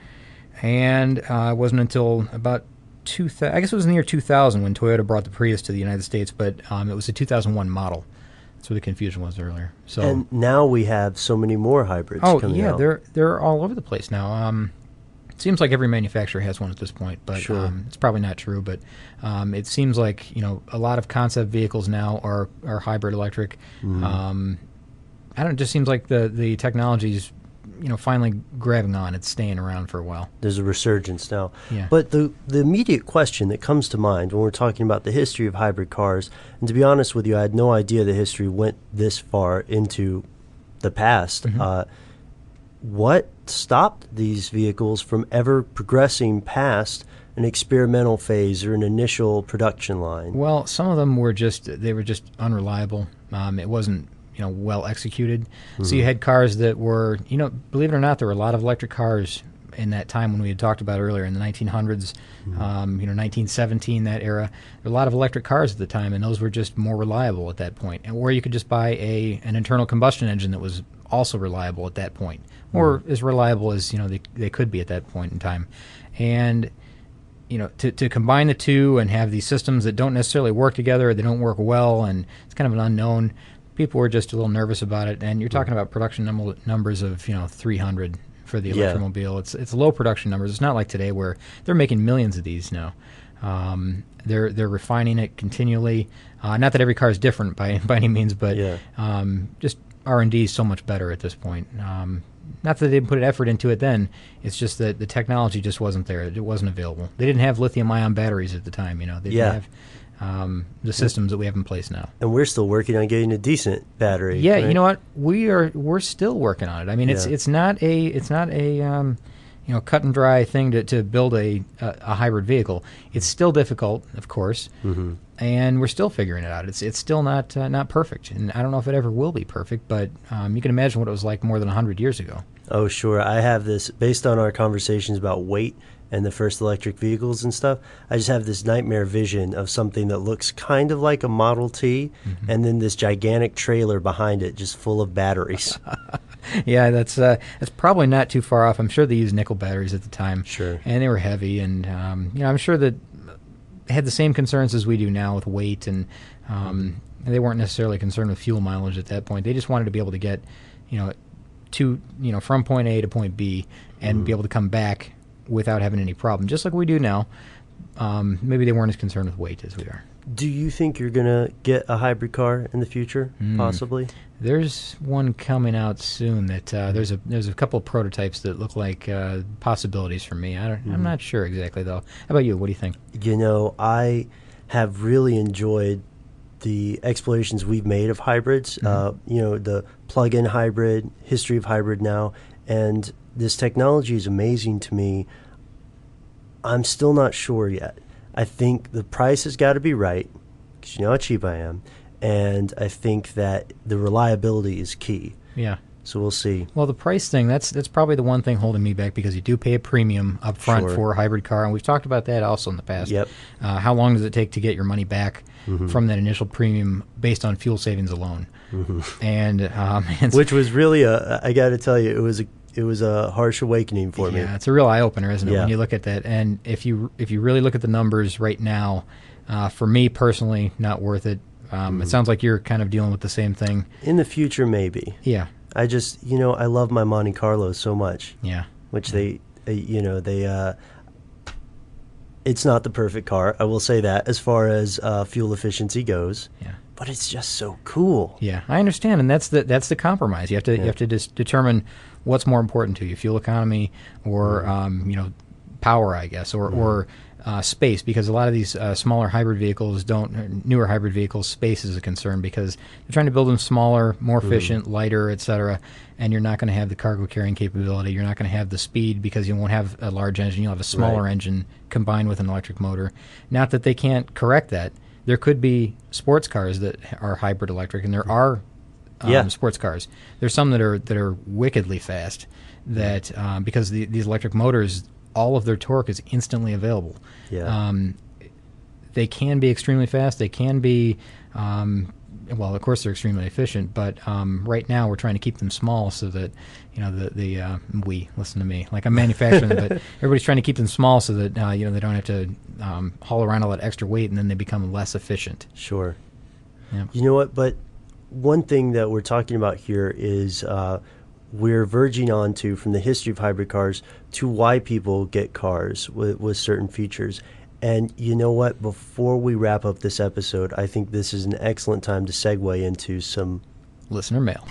And 0.63 1.19
uh, 1.29 1.51
it 1.53 1.57
wasn't 1.57 1.81
until 1.81 2.29
about 2.33 2.65
2000, 3.05 3.55
I 3.55 3.61
guess 3.61 3.73
it 3.73 3.77
was 3.77 3.85
in 3.85 3.91
the 3.91 3.95
year 3.95 4.03
2000 4.03 4.63
when 4.63 4.75
Toyota 4.75 5.07
brought 5.07 5.25
the 5.25 5.31
Prius 5.31 5.63
to 5.63 5.73
the 5.73 5.79
United 5.79 6.03
States, 6.03 6.31
but 6.31 6.61
um, 6.73 6.91
it 6.91 6.95
was 6.95 7.09
a 7.09 7.13
2001 7.13 7.69
model. 7.69 8.05
That's 8.57 8.71
where 8.71 8.75
the 8.77 8.81
confusion 8.81 9.23
was 9.23 9.39
earlier. 9.39 9.73
So 9.87 10.03
and 10.03 10.33
now 10.33 10.65
we 10.65 10.85
have 10.87 11.19
so 11.19 11.37
many 11.37 11.57
more 11.57 11.85
hybrids. 11.85 12.23
Oh 12.25 12.41
coming 12.41 12.57
yeah, 12.57 12.73
out. 12.73 12.79
they're 12.79 13.03
they're 13.13 13.39
all 13.39 13.63
over 13.63 13.75
the 13.75 13.83
place 13.83 14.11
now. 14.11 14.33
Um, 14.33 14.73
it 15.37 15.43
seems 15.43 15.61
like 15.61 15.71
every 15.71 15.87
manufacturer 15.87 16.41
has 16.41 16.59
one 16.61 16.71
at 16.71 16.79
this 16.79 16.91
point, 16.91 17.19
but 17.27 17.41
Sure. 17.43 17.67
um, 17.67 17.85
it's 17.87 17.97
probably 17.99 18.23
not 18.23 18.39
true. 18.39 18.63
But 18.63 18.81
um, 19.23 19.53
it 19.55 19.67
seems 19.67 19.99
like 19.99 20.35
you 20.35 20.41
know 20.43 20.63
a 20.73 20.79
lot 20.79 20.99
of 20.99 21.09
concept 21.09 21.51
vehicles 21.51 21.89
now 21.89 22.21
are 22.25 22.49
are 22.67 22.81
hybrid 22.81 23.13
electric. 23.15 23.59
Mhm. 23.83 24.03
Um, 24.03 24.59
I 25.37 25.43
don't. 25.43 25.53
It 25.53 25.57
just 25.57 25.73
seems 25.73 25.89
like 25.89 26.07
the 26.09 26.29
the 26.29 26.57
technology's 26.57 27.31
you 27.83 27.89
know 27.91 27.99
finally 27.99 28.33
grabbing 28.59 28.95
on. 28.95 29.15
It's 29.15 29.29
staying 29.29 29.59
around 29.59 29.89
for 29.89 29.99
a 29.99 30.03
while. 30.03 30.31
There's 30.41 30.57
a 30.57 30.65
resurgence 30.65 31.31
now. 31.31 31.53
Yeah. 31.71 31.89
But 31.91 32.13
the 32.13 32.33
the 32.49 32.61
immediate 32.61 33.05
question 33.05 33.49
that 33.49 33.61
comes 33.61 33.91
to 33.91 33.99
mind 33.99 34.33
when 34.33 34.41
we're 34.41 34.51
talking 34.51 34.87
about 34.87 35.05
the 35.05 35.13
history 35.13 35.47
of 35.47 35.57
hybrid 35.57 35.91
cars, 35.91 36.31
and 36.61 36.69
to 36.69 36.73
be 36.73 36.83
honest 36.83 37.15
with 37.15 37.27
you, 37.27 37.37
I 37.37 37.43
had 37.43 37.55
no 37.55 37.73
idea 37.73 38.05
the 38.05 38.15
history 38.15 38.49
went 38.49 38.77
this 38.95 39.19
far 39.19 39.61
into 39.69 40.25
the 40.81 40.91
past. 40.91 41.47
Mhm. 41.47 41.61
Uh, 41.61 41.85
what 42.91 43.29
stopped 43.47 44.15
these 44.15 44.49
vehicles 44.51 45.01
from 45.03 45.27
ever 45.33 45.63
progressing 45.63 46.41
past 46.41 47.05
an 47.37 47.45
experimental 47.45 48.17
phase 48.17 48.65
or 48.65 48.75
an 48.75 48.83
initial 48.83 49.43
production 49.43 50.01
line? 50.01 50.33
Well, 50.35 50.67
some 50.67 50.89
of 50.89 50.97
them 50.97 51.17
were 51.17 51.33
just 51.33 51.65
they 51.81 51.93
were 51.93 52.03
just 52.05 52.25
unreliable. 52.39 53.09
Um, 53.33 53.59
it 53.59 53.69
wasn't 53.69 54.09
you 54.37 54.43
know 54.43 54.49
well 54.49 54.87
executed. 54.87 55.47
So 55.83 55.97
you 55.97 56.03
Mhm. 56.03 56.05
had 56.07 56.21
cars 56.21 56.59
that 56.59 56.79
were 56.79 57.19
you 57.29 57.37
know 57.37 57.51
believe 57.71 57.93
it 57.93 57.97
or 57.97 58.01
not 58.01 58.19
there 58.19 58.27
were 58.29 58.33
a 58.33 58.37
lot 58.37 58.55
of 58.55 58.63
electric 58.63 58.91
cars 58.91 59.43
in 59.77 59.91
that 59.91 60.09
time 60.09 60.33
when 60.33 60.41
we 60.41 60.49
had 60.49 60.59
talked 60.59 60.81
about 60.81 61.01
earlier 61.01 61.25
in 61.27 61.35
the 61.35 61.41
1900s, 61.41 62.15
um, 62.59 62.99
you 63.01 63.07
know 63.07 63.13
1917 63.13 64.05
that 64.05 64.23
era. 64.23 64.51
There 64.83 64.91
were 64.91 64.95
a 64.95 64.99
lot 64.99 65.07
of 65.09 65.13
electric 65.13 65.45
cars 65.45 65.73
at 65.73 65.79
the 65.79 65.87
time, 65.87 66.15
and 66.15 66.25
those 66.25 66.41
were 66.41 66.49
just 66.49 66.79
more 66.79 66.97
reliable 66.97 67.51
at 67.51 67.59
that 67.59 67.75
point. 67.75 68.03
And 68.05 68.17
or 68.17 68.31
you 68.33 68.41
could 68.41 68.53
just 68.53 68.69
buy 68.69 68.91
a 68.91 69.41
an 69.45 69.57
internal 69.57 69.85
combustion 69.85 70.29
engine 70.29 70.53
that 70.53 70.61
was 70.61 70.83
also 71.11 71.39
reliable 71.39 71.87
at 71.87 71.95
that 71.97 72.15
point, 72.15 72.41
or 72.73 73.03
as 73.09 73.23
reliable 73.23 73.73
as 73.73 73.93
you 73.93 73.99
know 73.99 74.09
they 74.09 74.21
they 74.35 74.51
could 74.51 74.71
be 74.71 74.81
at 74.81 74.87
that 74.89 75.07
point 75.09 75.33
in 75.33 75.39
time, 75.39 75.67
and 76.19 76.71
you 77.49 77.59
know, 77.59 77.71
to, 77.79 77.93
to 77.93 78.09
combine 78.09 78.49
the 78.49 78.55
two 78.55 78.99
and 78.99 79.09
have 79.09 79.31
these 79.31 79.47
systems 79.47 79.85
that 79.85 79.93
don't 79.93 80.13
necessarily 80.13 80.51
work 80.51 80.75
together, 80.75 81.15
they 81.15 81.23
don't 81.23 81.39
work 81.39 81.59
well, 81.61 82.03
and 82.05 82.27
it's 82.45 82.55
kind 82.55 82.67
of 82.67 82.73
an 82.73 82.81
unknown. 82.81 83.33
People 83.77 84.01
were 84.01 84.09
just 84.09 84.33
a 84.33 84.37
little 84.37 84.49
nervous 84.49 84.83
about 84.83 85.07
it, 85.07 85.23
and 85.23 85.39
you're 85.39 85.49
talking 85.49 85.73
about 85.73 85.93
production 85.93 86.25
num- 86.25 86.57
numbers 86.67 87.03
of 87.03 87.29
you 87.29 87.35
know 87.35 87.47
300 87.47 88.19
for 88.47 88.61
the 88.61 88.71
Yeah. 88.71 89.39
It's 89.39 89.55
it's 89.55 89.73
low 89.75 89.93
production 89.93 90.31
numbers. 90.31 90.51
It's 90.51 90.61
not 90.61 90.75
like 90.75 90.89
today 90.89 91.13
where 91.13 91.37
they're 91.65 91.75
making 91.77 92.05
millions 92.05 92.37
of 92.37 92.43
these 92.45 92.73
now. 92.73 92.95
Um, 93.43 94.03
they're 94.25 94.51
they're 94.51 94.69
refining 94.69 95.19
it 95.21 95.37
continually. 95.37 96.09
Uh, 96.43 96.57
not 96.57 96.73
that 96.73 96.81
every 96.81 96.95
car 96.95 97.11
is 97.11 97.19
different 97.19 97.55
by 97.57 97.79
by 97.87 97.97
any 97.97 98.09
means, 98.09 98.35
but 98.35 98.57
Yeah. 98.57 98.79
um, 98.99 99.51
just 99.61 99.79
R 100.07 100.21
and 100.21 100.31
D 100.31 100.45
is 100.45 100.53
so 100.53 100.65
much 100.65 100.87
better 100.87 101.11
at 101.11 101.21
this 101.21 101.35
point. 101.35 101.67
Um, 101.81 102.23
not 102.63 102.79
that 102.79 102.87
they 102.89 102.97
didn't 102.97 103.09
put 103.09 103.23
effort 103.23 103.49
into 103.49 103.71
it 103.71 103.81
then. 103.81 104.09
It's 104.43 104.57
just 104.57 104.79
that 104.79 104.99
the 104.99 105.07
technology 105.07 105.61
just 105.61 105.81
wasn't 105.81 106.07
there. 106.07 106.23
It 106.23 106.39
wasn't 106.45 106.71
available. 106.71 107.09
They 107.19 107.27
didn't 107.27 107.41
have 107.43 107.59
lithium-ion 107.59 108.15
batteries 108.15 108.55
at 108.55 108.65
the 108.65 108.71
time. 108.71 109.01
You 109.01 109.07
know, 109.09 109.21
they 109.21 109.31
Yeah. 109.31 109.45
didn't 109.53 109.55
have 109.65 109.69
um, 110.19 110.65
the 110.83 110.93
systems 110.95 111.31
that 111.31 111.37
we 111.39 111.45
have 111.45 111.57
in 111.57 111.65
place 111.65 111.91
now. 111.91 112.09
And 112.21 112.33
we're 112.33 112.47
still 112.47 112.67
working 112.69 112.97
on 112.97 113.07
getting 113.07 113.33
a 113.33 113.39
decent 113.39 113.85
battery. 113.99 114.39
Yeah, 114.39 114.55
right? 114.55 114.65
you 114.65 114.73
know 114.75 114.83
what? 114.83 115.01
We 115.15 115.51
are 115.51 115.71
we're 115.75 116.01
still 116.01 116.39
working 116.39 116.69
on 116.69 116.89
it. 116.89 116.91
I 116.91 116.97
mean, 116.97 117.11
it's 117.11 117.27
Yeah. 117.27 117.33
it's 117.35 117.47
not 117.49 117.83
a 117.83 118.07
it's 118.07 118.31
not 118.31 118.49
a 118.51 118.81
um, 118.81 119.19
you 119.67 119.75
know 119.75 119.81
cut 119.81 120.03
and 120.05 120.15
dry 120.15 120.45
thing 120.45 120.71
to, 120.73 120.85
to 120.85 121.03
build 121.03 121.35
a, 121.35 121.63
a 121.81 121.97
a 122.03 122.15
hybrid 122.15 122.45
vehicle. 122.47 122.85
It's 123.13 123.27
still 123.27 123.53
difficult, 123.53 124.05
of 124.17 124.29
course, 124.29 124.69
Mhm. 124.85 125.17
and 125.39 125.81
we're 125.81 125.87
still 125.89 126.11
figuring 126.11 126.45
it 126.45 126.51
out. 126.51 126.69
It's 126.69 126.83
it's 126.83 126.99
still 126.99 127.23
not 127.23 127.57
uh, 127.57 127.69
not 127.69 127.89
perfect, 127.89 128.31
and 128.31 128.53
I 128.53 128.63
don't 128.63 128.71
know 128.71 128.79
if 128.79 128.89
it 128.89 128.95
ever 128.95 129.11
will 129.11 129.33
be 129.33 129.45
perfect. 129.45 129.89
But 129.89 130.11
um, 130.31 130.57
you 130.57 130.63
can 130.63 130.71
imagine 130.71 131.01
what 131.01 131.09
it 131.09 131.13
was 131.13 131.25
like 131.25 131.43
more 131.45 131.59
than 131.59 131.69
hundred 131.69 132.01
years 132.01 132.21
ago. 132.21 132.45
Oh, 132.71 132.89
sure. 132.89 133.21
I 133.21 133.41
have 133.41 133.65
this 133.65 133.91
based 133.91 134.27
on 134.27 134.39
our 134.41 134.51
conversations 134.51 135.19
about 135.19 135.45
weight 135.45 135.77
and 136.11 136.25
the 136.25 136.31
first 136.33 136.61
electric 136.61 136.99
vehicles 136.99 137.43
and 137.45 137.53
stuff. 137.55 137.79
I 138.11 138.17
just 138.17 138.29
have 138.29 138.45
this 138.45 138.65
nightmare 138.65 139.05
vision 139.05 139.55
of 139.55 139.69
something 139.71 140.09
that 140.09 140.19
looks 140.19 140.51
kind 140.53 140.91
of 140.93 141.01
like 141.01 141.23
a 141.25 141.29
Model 141.29 141.69
T, 141.69 142.11
Mm-hmm. 142.29 142.51
and 142.51 142.65
then 142.65 142.79
this 142.81 142.95
gigantic 142.97 143.55
trailer 143.57 144.01
behind 144.01 144.43
it, 144.43 144.55
just 144.57 144.77
full 144.77 145.01
of 145.01 145.15
batteries. 145.15 145.79
yeah, 146.67 146.91
that's 146.91 147.19
uh, 147.19 147.37
that's 147.61 147.71
probably 147.71 148.07
not 148.07 148.29
too 148.29 148.43
far 148.43 148.67
off. 148.67 148.79
I'm 148.79 148.89
sure 148.89 149.07
they 149.07 149.15
used 149.15 149.35
nickel 149.35 149.57
batteries 149.57 149.95
at 149.95 150.03
the 150.03 150.09
time. 150.09 150.45
Sure. 150.45 150.81
And 150.85 151.03
they 151.03 151.09
were 151.09 151.19
heavy, 151.19 151.61
and 151.61 151.87
um, 151.87 152.31
you 152.35 152.41
know, 152.41 152.49
I'm 152.49 152.57
sure 152.57 152.77
that 152.77 152.95
they 153.87 153.95
had 153.95 154.05
the 154.05 154.11
same 154.11 154.35
concerns 154.35 154.75
as 154.75 154.87
we 154.87 154.97
do 154.97 155.11
now 155.11 155.35
with 155.35 155.47
weight, 155.47 155.87
and 155.87 156.07
um, 156.49 157.01
and 157.25 157.35
they 157.35 157.39
weren't 157.39 157.59
necessarily 157.59 157.99
concerned 157.99 158.31
with 158.31 158.39
fuel 158.39 158.61
mileage 158.61 158.99
at 158.99 159.07
that 159.07 159.25
point. 159.25 159.45
They 159.45 159.53
just 159.53 159.69
wanted 159.69 159.87
to 159.87 159.91
be 159.91 159.99
able 159.99 160.13
to 160.13 160.19
get, 160.19 160.41
you 160.89 160.99
know, 160.99 161.13
to 161.73 162.01
you 162.21 162.33
know 162.33 162.41
from 162.41 162.65
point 162.65 162.89
A 162.89 163.01
to 163.01 163.09
point 163.09 163.37
B 163.37 163.67
and 164.01 164.25
be 164.25 164.33
able 164.33 164.43
to 164.43 164.49
come 164.49 164.69
back 164.69 165.13
without 165.49 165.83
having 165.83 166.01
any 166.01 166.15
problem, 166.15 166.49
just 166.49 166.65
like 166.65 166.75
we 166.75 166.87
do 166.87 166.99
now. 166.99 167.27
Um, 167.99 168.39
maybe 168.43 168.65
they 168.65 168.73
weren't 168.73 168.91
as 168.91 168.97
concerned 168.97 169.31
with 169.31 169.39
weight 169.39 169.65
as 169.65 169.77
we 169.77 169.85
are. 169.85 170.05
Do 170.35 170.49
you 170.49 170.71
think 170.71 170.99
you're 170.99 171.11
going 171.11 171.27
to 171.27 171.53
get 171.63 171.85
a 171.89 171.97
hybrid 171.99 172.33
car 172.33 172.67
in 172.73 172.81
the 172.81 172.87
future? 172.87 173.33
Mm. 173.41 173.57
Possibly. 173.57 174.09
There's 174.41 174.95
one 174.99 175.33
coming 175.35 175.77
out 175.77 176.01
soon 176.01 176.47
that 176.47 176.75
uh, 176.75 176.93
there's 176.93 177.11
a 177.13 177.21
there's 177.25 177.49
a 177.49 177.55
couple 177.55 177.79
of 177.79 177.85
prototypes 177.85 178.41
that 178.41 178.59
look 178.59 178.77
like 178.77 179.09
uh, 179.09 179.39
possibilities 179.61 180.25
for 180.25 180.35
me. 180.35 180.59
I 180.59 180.69
don't, 180.69 180.83
I'm 180.93 181.01
Mhm. 181.01 181.03
not 181.03 181.21
sure 181.23 181.47
exactly 181.47 181.83
though. 181.85 182.01
How 182.01 182.31
about 182.31 182.45
you? 182.45 182.57
What 182.57 182.67
do 182.67 182.73
you 182.73 182.79
think? 182.79 182.97
You 183.23 183.37
know, 183.37 183.75
I 183.79 184.27
have 184.67 185.05
really 185.05 185.39
enjoyed 185.39 186.03
the 186.61 186.99
explorations 187.03 187.65
we've 187.65 187.87
made 187.87 188.11
of 188.11 188.19
hybrids. 188.19 188.79
Uh, 188.85 189.13
you 189.27 189.41
know, 189.41 189.57
the 189.59 189.85
plug-in 190.09 190.47
hybrid, 190.47 191.11
history 191.23 191.57
of 191.57 191.67
hybrid 191.67 192.03
now, 192.03 192.33
and 192.67 193.13
this 193.37 193.57
technology 193.57 194.17
is 194.17 194.27
amazing 194.27 194.81
to 194.81 194.95
me. 194.95 195.27
I'm 196.65 196.83
still 196.85 197.13
not 197.15 197.33
sure 197.33 197.69
yet. 197.69 197.99
I 198.37 198.45
think 198.45 198.93
the 198.93 199.05
price 199.05 199.45
has 199.45 199.57
got 199.57 199.75
to 199.75 199.81
be 199.81 199.95
right 199.95 200.29
because 200.81 200.97
you 200.97 201.05
know 201.05 201.11
how 201.13 201.17
cheap 201.17 201.45
I 201.45 201.57
am, 201.57 201.83
and 202.21 202.73
I 202.79 202.89
think 202.89 203.35
that 203.35 203.73
the 203.85 203.97
reliability 203.99 204.81
is 204.81 204.95
key. 204.95 205.35
Yeah. 205.55 205.77
So 206.05 206.21
we'll 206.21 206.31
see. 206.31 206.69
Well, 206.75 206.87
the 206.87 206.95
price 206.95 207.29
thing, 207.29 207.49
that's 207.49 207.73
probably 207.89 208.15
the 208.15 208.23
one 208.23 208.41
thing 208.41 208.59
holding 208.59 208.81
me 208.83 208.93
back 208.93 209.13
because 209.15 209.35
you 209.35 209.41
do 209.41 209.57
pay 209.57 209.75
a 209.75 209.81
premium 209.81 210.39
up 210.41 210.57
front 210.57 210.87
Sure. 210.87 210.95
for 210.95 211.13
a 211.13 211.17
hybrid 211.17 211.43
car, 211.43 211.65
and 211.65 211.73
we've 211.73 211.83
talked 211.83 212.07
about 212.07 212.27
that 212.27 212.45
also 212.45 212.71
in 212.71 212.77
the 212.77 212.83
past. 212.85 213.11
Yep. 213.11 213.29
Uh, 213.61 213.79
how 213.81 213.93
long 213.93 214.15
does 214.15 214.23
it 214.23 214.33
take 214.33 214.53
to 214.53 214.61
get 214.61 214.77
your 214.77 214.85
money 214.85 215.03
back 215.03 215.43
Mhm. 215.67 215.91
from 215.91 216.07
that 216.07 216.19
initial 216.19 216.47
premium 216.47 217.03
based 217.21 217.45
on 217.45 217.57
fuel 217.57 217.77
savings 217.77 218.13
alone? 218.13 218.47
Mhm. 218.73 219.05
And, 219.21 219.63
um, 219.75 220.05
Which 220.33 220.53
was 220.53 220.71
really 220.71 221.03
a, 221.03 221.41
I 221.43 221.53
got 221.53 221.71
to 221.71 221.79
tell 221.79 221.99
you, 221.99 222.17
it 222.17 222.21
was 222.21 222.39
a, 222.41 222.47
it 222.77 222.83
was 222.85 223.03
a 223.03 223.31
harsh 223.31 223.63
awakening 223.63 224.13
for 224.13 224.31
me. 224.31 224.41
Yeah, 224.41 224.55
it's 224.55 224.69
a 224.69 224.73
real 224.73 224.87
eye 224.87 225.01
opener, 225.01 225.31
isn't 225.31 225.49
it? 225.49 225.53
Yeah. 225.53 225.61
When 225.61 225.69
you 225.69 225.77
look 225.77 225.93
at 225.93 226.03
that, 226.05 226.25
and 226.27 226.59
if 226.65 226.85
you 226.87 227.11
if 227.19 227.31
you 227.31 227.41
really 227.41 227.61
look 227.61 227.75
at 227.75 227.81
the 227.81 227.89
numbers 227.89 228.39
right 228.39 228.61
now, 228.61 229.05
uh, 229.49 229.69
for 229.69 229.87
me 229.87 230.09
personally, 230.09 230.73
not 230.79 231.01
worth 231.03 231.27
it. 231.27 231.41
Um, 231.73 232.01
It 232.01 232.05
Mhm. 232.05 232.09
sounds 232.09 232.29
like 232.29 232.43
you're 232.45 232.61
kind 232.61 232.81
of 232.83 232.91
dealing 232.91 233.11
with 233.11 233.21
the 233.21 233.29
same 233.29 233.53
thing. 233.55 233.87
In 234.03 234.17
the 234.17 234.25
future, 234.25 234.67
maybe. 234.67 235.17
Yeah. 235.23 235.47
I 235.75 235.87
just, 235.89 236.23
you 236.25 236.39
know, 236.39 236.55
I 236.55 236.67
love 236.67 236.91
my 236.91 237.03
Monte 237.05 237.33
Carlo 237.33 237.73
so 237.73 237.95
much. 237.95 238.37
Yeah. 238.41 238.65
Which 238.93 239.11
they, 239.11 239.41
uh, 239.67 239.73
you 239.73 240.01
know, 240.01 240.21
they. 240.21 240.47
Uh, 240.47 240.75
it's 242.45 242.65
not 242.65 242.85
the 242.85 242.91
perfect 242.91 243.27
car, 243.27 243.57
I 243.59 243.65
will 243.65 243.81
say 243.81 244.01
that, 244.01 244.29
as 244.29 244.39
far 244.39 244.69
as 244.69 245.01
uh, 245.03 245.25
fuel 245.25 245.53
efficiency 245.53 246.05
goes. 246.05 246.49
Yeah. 246.63 246.73
But 246.95 247.09
it's 247.09 247.29
just 247.29 247.51
so 247.51 247.79
cool. 247.85 248.37
Yeah, 248.41 248.61
I 248.69 248.79
understand, 248.79 249.21
and 249.21 249.29
that's 249.29 249.49
the 249.49 249.65
that's 249.65 249.89
the 249.89 249.97
compromise. 249.97 250.51
You 250.51 250.57
have 250.57 250.65
to 250.65 250.73
Yeah. 250.73 250.79
you 250.81 250.87
have 250.87 250.97
to 250.97 251.07
just 251.07 251.35
determine 251.35 251.85
what's 252.27 252.47
more 252.47 252.61
important 252.61 252.97
to 252.99 253.07
you: 253.07 253.17
fuel 253.17 253.37
economy 253.39 253.91
or 254.25 254.63
Mm-hmm. 254.63 254.71
um, 254.71 255.11
you 255.11 255.17
know 255.17 255.33
power, 255.81 256.15
I 256.15 256.27
guess, 256.27 256.53
or 256.55 256.69
or 256.71 257.07
uh, 257.45 257.63
space. 257.63 258.03
Because 258.03 258.27
a 258.29 258.33
lot 258.33 258.49
of 258.49 258.55
these 258.55 258.75
uh, 258.75 258.95
smaller 258.97 259.29
hybrid 259.29 259.59
vehicles 259.59 260.03
don't, 260.03 260.67
newer 260.67 260.89
hybrid 260.89 261.13
vehicles, 261.13 261.47
space 261.47 261.85
is 261.85 261.97
a 261.97 262.01
concern 262.01 262.41
because 262.41 262.75
they're 262.75 263.13
trying 263.13 263.27
to 263.27 263.31
build 263.33 263.47
them 263.47 263.57
smaller, 263.59 264.17
more 264.19 264.41
Mhm. 264.41 264.45
efficient, 264.47 264.91
lighter, 264.91 265.31
etc. 265.31 265.79
And 266.19 266.33
you're 266.33 266.41
not 266.43 266.59
going 266.59 266.67
to 266.69 266.75
have 266.75 266.89
the 266.89 266.97
cargo 266.97 267.25
carrying 267.27 267.55
capability. 267.55 268.11
You're 268.13 268.25
not 268.25 268.37
going 268.37 268.51
to 268.51 268.57
have 268.57 268.71
the 268.71 268.79
speed 268.79 269.23
because 269.23 269.47
you 269.47 269.55
won't 269.55 269.71
have 269.71 269.97
a 270.01 270.11
large 270.11 270.41
engine. 270.41 270.63
You'll 270.65 270.73
have 270.73 270.81
a 270.81 270.85
smaller 270.85 271.23
Right. 271.25 271.31
engine 271.33 271.67
combined 271.89 272.29
with 272.29 272.41
an 272.41 272.49
electric 272.51 272.81
motor. 272.81 273.13
Not 273.49 273.71
that 273.71 273.85
they 273.85 273.95
can't 273.95 274.35
correct 274.35 274.71
that. 274.71 274.91
There 275.25 275.37
could 275.37 275.61
be 275.61 275.95
sports 276.11 276.49
cars 276.49 276.81
that 276.81 276.97
are 277.21 277.37
hybrid 277.37 277.71
electric, 277.71 278.05
and 278.05 278.13
there 278.13 278.29
are 278.29 278.61
um, 279.21 279.31
Yeah. 279.31 279.47
sports 279.49 279.79
cars. 279.79 280.09
There's 280.41 280.55
some 280.55 280.71
that 280.71 280.81
are 280.81 280.99
that 280.99 281.17
are 281.17 281.33
wickedly 281.47 281.99
fast. 281.99 282.47
That 282.87 283.37
um, 283.37 283.65
because 283.65 283.91
the, 283.91 284.05
these 284.05 284.27
electric 284.27 284.55
motors 284.55 285.05
all 285.35 285.57
of 285.57 285.65
their 285.65 285.77
torque 285.77 286.09
is 286.09 286.23
instantly 286.31 286.73
available. 286.73 287.17
Yeah. 287.51 287.65
Um, 287.65 288.15
they 289.15 289.27
can 289.27 289.59
be 289.61 289.71
extremely 289.71 290.07
fast. 290.07 290.39
They 290.39 290.49
can 290.49 290.81
be, 290.81 291.17
um, 291.55 292.13
well, 292.55 292.75
of 292.77 292.83
course 292.83 293.03
they're 293.03 293.13
extremely 293.13 293.45
efficient. 293.47 293.93
But 293.93 294.27
um, 294.29 294.63
right 294.67 294.89
now 294.89 295.09
we're 295.09 295.17
trying 295.17 295.35
to 295.35 295.39
keep 295.41 295.59
them 295.59 295.71
small 295.71 296.11
so 296.11 296.29
that 296.29 296.53
you 296.95 297.01
know 297.03 297.11
the 297.11 297.31
the 297.31 297.61
uh, 297.61 297.79
we 298.05 298.29
listen 298.37 298.61
to 298.61 298.67
me 298.67 298.87
like 298.93 299.05
I'm 299.05 299.15
manufacturing 299.15 299.69
them, 299.71 299.89
but 299.89 300.01
everybody's 300.19 300.43
trying 300.45 300.57
to 300.59 300.63
keep 300.63 300.77
them 300.77 300.87
small 300.87 301.21
so 301.21 301.35
that 301.35 301.59
uh, 301.59 301.71
you 301.71 301.85
know 301.87 301.93
they 301.93 302.01
don't 302.01 302.15
have 302.15 302.25
to 302.27 302.51
um, 302.81 303.15
haul 303.23 303.43
around 303.43 303.63
all 303.65 303.71
that 303.71 303.83
extra 303.83 304.07
weight 304.07 304.29
and 304.31 304.39
then 304.39 304.49
they 304.49 304.55
become 304.55 304.93
less 304.93 305.15
efficient. 305.15 305.67
Sure. 305.75 306.15
Yeah. 306.93 307.07
You 307.13 307.23
know 307.23 307.35
what? 307.35 307.55
But 307.55 307.75
one 308.31 308.63
thing 308.63 308.93
that 308.93 309.11
we're 309.11 309.21
talking 309.21 309.57
about 309.57 309.77
here 309.77 310.13
is 310.17 310.65
uh, 310.65 311.01
we're 311.53 311.87
verging 311.87 312.31
on 312.31 312.55
to 312.55 312.77
from 312.77 312.93
the 312.93 313.01
history 313.01 313.31
of 313.31 313.39
hybrid 313.39 313.69
cars 313.69 314.03
to 314.33 314.49
why 314.49 314.79
people 314.79 315.27
get 315.27 315.53
cars 315.53 316.11
with, 316.11 316.41
with 316.41 316.57
certain 316.57 316.89
features. 316.89 317.41
And 317.83 318.13
you 318.17 318.35
know 318.35 318.53
what? 318.53 318.81
Before 318.83 319.37
we 319.37 319.55
wrap 319.55 319.85
up 319.85 320.01
this 320.01 320.19
episode, 320.19 320.73
I 320.77 320.87
think 320.87 321.11
this 321.11 321.33
is 321.33 321.45
an 321.45 321.57
excellent 321.61 322.03
time 322.03 322.27
to 322.27 322.33
segue 322.33 322.83
into 322.83 323.21
some 323.21 323.63
listener 324.11 324.41
mail. 324.41 324.67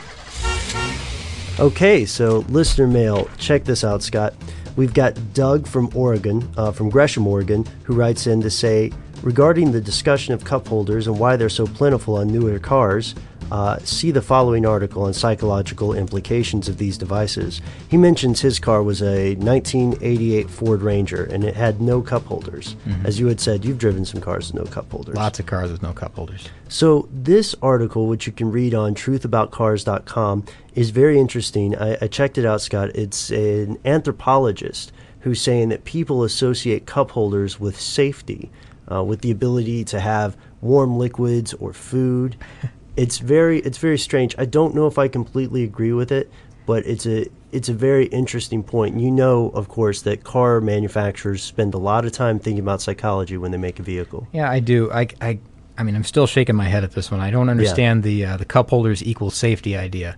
Okay, 1.59 2.05
so 2.05 2.39
listener 2.49 2.87
mail. 2.87 3.29
Check 3.37 3.63
this 3.63 3.83
out, 3.83 4.03
Scott. 4.03 4.33
We've 4.75 4.93
got 4.93 5.17
Doug 5.33 5.67
from 5.67 5.89
Oregon, 5.95 6.49
uh, 6.57 6.71
from 6.71 6.89
Gresham, 6.89 7.25
Oregon, 7.27 7.65
who 7.83 7.93
writes 7.93 8.27
in 8.27 8.41
to 8.41 8.49
say 8.49 8.91
regarding 9.21 9.71
the 9.71 9.79
discussion 9.79 10.33
of 10.33 10.43
cup 10.43 10.67
holders 10.67 11.07
and 11.07 11.17
why 11.17 11.37
they're 11.37 11.47
so 11.47 11.65
plentiful 11.65 12.17
on 12.17 12.27
newer 12.27 12.59
cars. 12.59 13.15
Uh, 13.51 13.77
see 13.79 14.11
the 14.11 14.21
following 14.21 14.65
article 14.65 15.03
on 15.03 15.13
psychological 15.13 15.93
implications 15.93 16.67
of 16.67 16.77
these 16.77 16.97
devices. 16.97 17.61
He 17.89 17.97
mentions 17.97 18.41
his 18.41 18.59
car 18.59 18.81
was 18.81 19.01
a 19.01 19.35
1988 19.35 20.49
Ford 20.49 20.81
Ranger 20.81 21.23
and 21.25 21.43
it 21.43 21.55
had 21.55 21.79
no 21.81 22.01
cup 22.01 22.25
holders. 22.25 22.75
Mhm. 22.87 23.05
As 23.05 23.19
you 23.19 23.27
had 23.27 23.39
said, 23.39 23.63
you've 23.63 23.77
driven 23.77 24.03
some 24.05 24.19
cars 24.21 24.51
with 24.51 24.63
no 24.65 24.69
cup 24.71 24.91
holders. 24.91 25.15
Lots 25.15 25.39
of 25.39 25.45
cars 25.45 25.71
with 25.71 25.83
no 25.83 25.93
cup 25.93 26.15
holders. 26.15 26.49
So 26.69 27.07
this 27.13 27.55
article, 27.61 28.07
which 28.07 28.25
you 28.25 28.33
can 28.33 28.51
read 28.51 28.73
on 28.73 28.95
truthaboutcars.com, 28.95 30.43
is 30.73 30.89
very 30.89 31.19
interesting. 31.19 31.75
I, 31.77 31.97
I 32.01 32.07
checked 32.07 32.37
it 32.37 32.45
out, 32.45 32.61
Scott. 32.61 32.89
It's 32.95 33.29
an 33.31 33.77
anthropologist 33.85 34.91
who's 35.21 35.41
saying 35.41 35.69
that 35.69 35.85
people 35.85 36.23
associate 36.23 36.85
cup 36.85 37.11
holders 37.11 37.59
with 37.59 37.79
safety, 37.79 38.51
uh, 38.91 39.03
with 39.03 39.21
the 39.21 39.31
ability 39.31 39.83
to 39.85 39.99
have 39.99 40.35
warm 40.61 40.97
liquids 40.97 41.53
or 41.55 41.73
food. 41.73 42.35
it's 42.97 43.17
very 43.17 43.59
it's 43.59 43.77
very 43.77 43.97
strange. 43.97 44.35
I 44.37 44.45
don't 44.45 44.73
know 44.75 44.87
if 44.87 44.97
I 44.97 45.07
completely 45.07 45.63
agree 45.63 45.93
with 45.93 46.11
it, 46.11 46.31
but 46.65 46.85
it's 46.85 47.05
a 47.05 47.27
it's 47.51 47.69
a 47.69 47.73
very 47.73 48.05
interesting 48.07 48.63
point. 48.63 48.99
You 48.99 49.11
know, 49.11 49.49
of 49.49 49.67
course, 49.69 50.01
that 50.03 50.23
car 50.23 50.59
manufacturers 50.61 51.43
spend 51.43 51.73
a 51.73 51.77
lot 51.77 52.05
of 52.05 52.11
time 52.11 52.39
thinking 52.39 52.63
about 52.63 52.81
psychology 52.81 53.37
when 53.37 53.51
they 53.51 53.57
make 53.57 53.79
a 53.79 53.83
vehicle. 53.83 54.27
Yeah, 54.33 54.49
I 54.49 54.59
do. 54.59 54.91
I, 54.91 55.07
I, 55.21 55.39
I 55.77 55.83
mean, 55.83 55.95
I'm 55.95 56.03
still 56.03 56.27
shaking 56.27 56.55
my 56.55 56.65
head 56.65 56.83
at 56.83 56.91
this 56.91 57.11
one. 57.11 57.19
I 57.19 57.31
don't 57.31 57.49
understand 57.49 58.03
the 58.03 58.25
uh, 58.25 58.37
the 58.37 58.45
cup 58.45 58.69
holders 58.69 59.03
equal 59.03 59.31
safety 59.31 59.75
idea. 59.77 60.17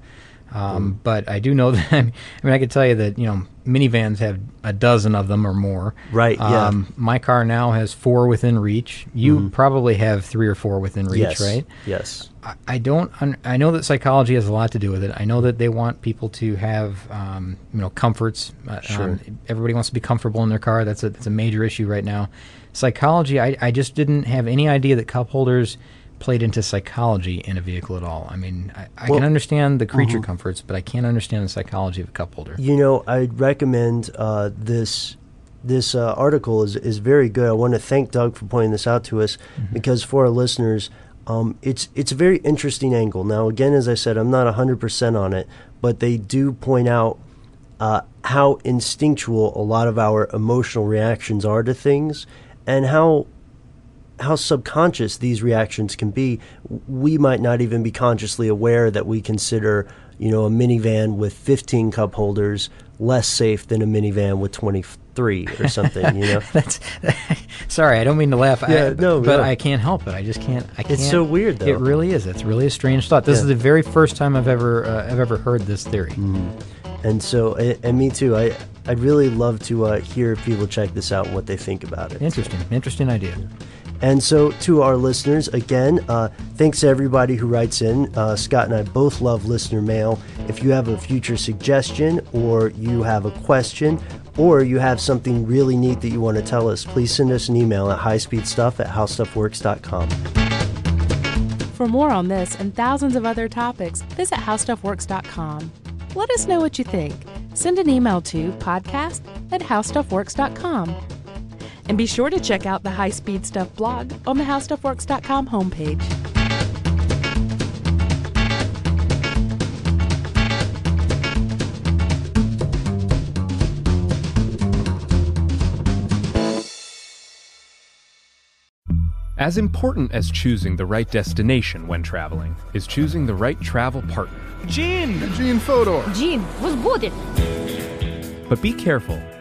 Um, 0.52 0.94
Mm. 0.94 1.04
But 1.04 1.30
I 1.30 1.40
do 1.40 1.54
know 1.54 1.72
that. 1.78 1.92
I 1.94 2.02
mean, 2.02 2.54
I 2.54 2.58
can 2.58 2.70
tell 2.70 2.86
you 2.88 2.96
that 2.96 3.20
you 3.20 3.26
know 3.26 3.46
minivans 3.68 4.18
have 4.20 4.40
a 4.64 4.74
dozen 4.74 5.14
of 5.14 5.28
them 5.28 5.46
or 5.46 5.54
more. 5.54 5.94
Right, 6.12 6.38
yeah. 6.38 6.68
Um, 6.68 6.94
my 6.98 7.20
car 7.20 7.46
now 7.46 7.72
has 7.72 7.94
four 7.94 8.28
within 8.28 8.58
reach. 8.58 9.06
You 9.14 9.40
Mhm. 9.40 9.52
probably 9.52 9.96
have 9.96 10.26
three 10.26 10.48
or 10.48 10.56
four 10.56 10.80
within 10.80 11.06
reach, 11.08 11.20
Yes, 11.22 11.42
right? 11.42 11.66
Yes. 11.86 12.30
I, 12.44 12.54
I 12.68 12.78
don't. 12.78 13.12
Un- 13.22 13.38
I 13.46 13.58
know 13.58 13.72
that 13.74 13.84
psychology 13.86 14.36
has 14.36 14.48
a 14.48 14.54
lot 14.54 14.72
to 14.72 14.80
do 14.80 14.90
with 14.92 15.04
it. 15.04 15.12
I 15.16 15.26
know 15.26 15.42
that 15.42 15.58
they 15.58 15.70
want 15.70 16.02
people 16.02 16.30
to 16.30 16.56
have, 16.56 17.10
um, 17.12 17.58
you 17.74 17.82
know, 17.82 17.90
comforts. 17.90 18.54
Uh, 18.68 18.80
Sure. 18.82 19.04
um, 19.12 19.20
everybody 19.50 19.74
wants 19.74 19.90
to 19.90 19.94
be 19.94 20.00
comfortable 20.00 20.42
in 20.44 20.50
their 20.50 20.60
car. 20.60 20.86
That's 20.86 21.04
a 21.04 21.10
that's 21.10 21.28
a 21.28 21.32
major 21.32 21.64
issue 21.64 21.88
right 21.88 22.06
now. 22.06 22.30
Psychology. 22.74 23.40
I, 23.40 23.58
I 23.62 23.72
just 23.72 23.96
didn't 23.96 24.24
have 24.24 24.48
any 24.48 24.70
idea 24.70 24.96
that 24.96 25.08
cup 25.08 25.30
holders 25.32 25.78
played 26.20 26.42
into 26.42 26.62
psychology 26.64 27.38
in 27.46 27.58
a 27.58 27.62
vehicle 27.62 27.96
at 27.98 28.04
all. 28.04 28.28
I 28.30 28.36
mean, 28.36 28.72
I, 28.76 28.88
I 28.98 29.10
Well- 29.10 29.20
can 29.20 29.26
understand 29.26 29.80
the 29.80 29.86
creature 29.86 30.20
Mhm. 30.20 30.24
comforts, 30.24 30.62
but 30.66 30.76
I 30.76 30.82
can't 30.82 31.06
understand 31.06 31.44
the 31.44 31.50
psychology 31.50 32.02
of 32.02 32.10
a 32.10 32.12
cup 32.12 32.34
holder. 32.36 32.56
You 32.58 32.76
know, 32.76 33.04
I'd 33.08 33.40
recommend 33.40 34.10
uh, 34.18 34.50
this. 34.58 35.16
This 35.64 35.96
uh, 35.96 36.14
article 36.14 36.64
is 36.64 36.76
is 36.78 37.00
very 37.00 37.28
good. 37.30 37.50
I 37.50 37.52
want 37.52 37.74
to 37.74 37.80
thank 37.80 38.12
Doug 38.12 38.36
for 38.36 38.46
pointing 38.46 38.72
this 38.72 38.88
out 38.88 39.04
to 39.06 39.22
us 39.22 39.38
because 39.74 40.02
for 40.04 40.24
our 40.26 40.30
listeners, 40.30 40.90
um, 41.26 41.56
it's 41.62 41.90
it's 41.94 42.12
a 42.12 42.16
very 42.16 42.38
interesting 42.38 42.94
angle. 42.94 43.24
Now, 43.26 43.50
again, 43.50 43.74
as 43.74 43.88
I 43.90 43.96
said, 43.96 44.18
I'm 44.18 44.30
not 44.32 44.52
hundred 44.54 44.80
percent 44.80 45.18
on 45.18 45.34
it, 45.34 45.46
but 45.82 46.00
they 46.00 46.16
do 46.16 46.54
point 46.54 46.88
out 46.88 47.18
uh, 47.82 48.02
how 48.24 48.60
instinctual 48.64 49.52
a 49.60 49.64
lot 49.64 49.88
of 49.88 50.00
our 50.00 50.30
emotional 50.32 50.86
reactions 50.86 51.44
are 51.44 51.64
to 51.64 51.74
things, 51.74 52.26
and 52.66 52.86
how 52.86 53.26
how 54.20 54.36
subconscious 54.36 55.18
these 55.18 55.44
reactions 55.44 55.96
can 55.96 56.12
be. 56.12 56.40
We 56.88 57.18
might 57.18 57.42
not 57.42 57.62
even 57.62 57.84
be 57.84 57.92
consciously 57.92 58.48
aware 58.48 58.90
that 58.92 59.06
we 59.06 59.22
consider, 59.22 59.88
you 60.18 60.32
know, 60.32 60.46
a 60.46 60.50
minivan 60.50 61.18
with 61.18 61.34
15 61.34 61.92
cup 61.92 62.14
holders 62.16 62.70
less 63.00 63.28
safe 63.28 63.68
than 63.68 63.82
a 63.82 63.86
minivan 63.86 64.40
with 64.40 64.52
23 64.54 65.48
or 65.60 65.68
something, 65.68 66.16
you 66.16 66.26
know. 66.26 66.40
That's 66.52 66.80
sorry, 67.68 68.00
I 68.00 68.04
don't 68.04 68.18
mean 68.18 68.32
to 68.32 68.38
laugh. 68.38 68.64
I- 68.64 68.74
Yeah, 68.74 68.90
no, 68.98 69.22
but 69.22 69.38
no. 69.38 69.44
I 69.44 69.56
can't 69.56 69.82
help 69.82 70.08
it. 70.08 70.14
I 70.16 70.24
just 70.24 70.42
can't. 70.42 70.66
I 70.78 70.84
can't. 70.84 70.92
It's 71.00 71.10
so 71.10 71.24
weird, 71.24 71.60
though. 71.60 71.68
It 71.68 71.78
really 71.80 72.12
is. 72.12 72.26
It's 72.26 72.44
really 72.44 72.66
a 72.66 72.72
strange 72.72 73.08
thought. 73.08 73.24
This 73.26 73.38
Yeah. 73.38 73.42
is 73.44 73.48
the 73.50 73.56
very 73.56 73.82
first 73.84 74.16
time 74.16 74.36
I've 74.36 74.48
ever 74.48 74.86
uh, 74.86 75.06
I've 75.12 75.20
ever 75.20 75.38
heard 75.38 75.62
this 75.64 75.86
theory. 75.86 76.14
And 77.04 77.22
so, 77.22 77.56
and, 77.56 77.98
me 77.98 78.10
too. 78.10 78.36
I 78.36 78.56
I'd 78.88 79.00
really 79.00 79.30
love 79.30 79.62
to 79.64 79.86
uh, 79.86 80.00
hear 80.00 80.32
if 80.32 80.44
people 80.44 80.66
check 80.66 80.94
this 80.96 81.12
out 81.12 81.28
and 81.28 81.36
what 81.36 81.46
they 81.46 81.56
think 81.58 81.84
about 81.84 82.12
it. 82.14 82.22
Interesting, 82.22 82.60
interesting 82.72 83.10
idea. 83.10 83.36
And 84.02 84.22
so, 84.22 84.52
to 84.52 84.82
our 84.82 84.96
listeners, 84.96 85.48
again, 85.50 86.04
uh, 86.08 86.30
thanks 86.56 86.82
to 86.82 86.88
everybody 86.88 87.36
who 87.36 87.48
writes 87.48 87.82
in. 87.82 88.16
Uh, 88.16 88.36
Scott 88.36 88.66
and 88.66 88.76
I 88.76 88.84
both 88.84 89.22
love 89.22 89.46
listener 89.46 89.82
mail. 89.82 90.20
If 90.48 90.64
you 90.64 90.72
have 90.72 90.88
a 90.88 90.98
future 90.98 91.38
suggestion, 91.38 92.22
or 92.32 92.70
you 92.70 93.04
have 93.04 93.26
a 93.26 93.32
question, 93.32 94.00
or 94.38 94.62
you 94.62 94.78
have 94.78 95.02
something 95.02 95.46
really 95.48 95.76
neat 95.76 96.02
that 96.02 96.10
you 96.10 96.22
want 96.22 96.38
to 96.38 96.44
tell 96.44 96.70
us, 96.70 96.86
please 96.86 97.12
send 97.14 97.32
us 97.32 97.50
an 97.50 97.56
email 97.56 97.92
at 97.92 98.00
highspeedstuff 98.00 98.80
at 98.80 98.88
howstuffworks.com. 98.88 100.10
For 101.74 101.88
more 101.88 102.10
on 102.10 102.28
this 102.28 102.56
and 102.56 102.76
thousands 102.76 103.16
of 103.16 103.26
other 103.26 103.48
topics, 103.48 104.02
visit 104.02 104.38
howstuffworks.com. 104.38 105.72
Let 106.16 106.32
us 106.32 106.48
know 106.48 106.60
what 106.60 106.80
you 106.80 106.84
think. 106.84 107.14
Send 107.54 107.78
an 107.80 107.90
email 107.90 108.22
to 108.22 108.52
podcast 108.54 109.22
at 109.52 109.62
howstuffworks.com. 109.62 111.17
And 111.88 111.98
be 111.98 112.06
sure 112.06 112.30
to 112.30 112.40
check 112.40 112.66
out 112.66 112.84
the 112.84 112.92
High 112.92 113.10
Speed 113.10 113.46
Stuff 113.46 113.74
blog 113.76 114.14
on 114.26 114.38
the 114.38 114.44
HowStuffWorks.com 114.44 115.48
homepage. 115.48 116.28
As 129.40 129.58
important 129.60 130.12
as 130.12 130.32
choosing 130.32 130.76
the 130.76 130.86
right 130.86 131.10
destination 131.10 131.88
when 131.88 132.02
traveling 132.02 132.56
is 132.74 132.88
choosing 132.88 133.28
the 133.28 133.36
right 133.36 133.60
travel 133.62 134.02
partner. 134.02 134.38
Gene! 134.66 135.20
Gene 135.36 135.60
Fodor! 135.60 136.04
Gene, 136.14 136.44
was 136.60 136.76
good. 136.76 137.14
But 138.50 138.62
be 138.62 138.74
careful 138.74 139.22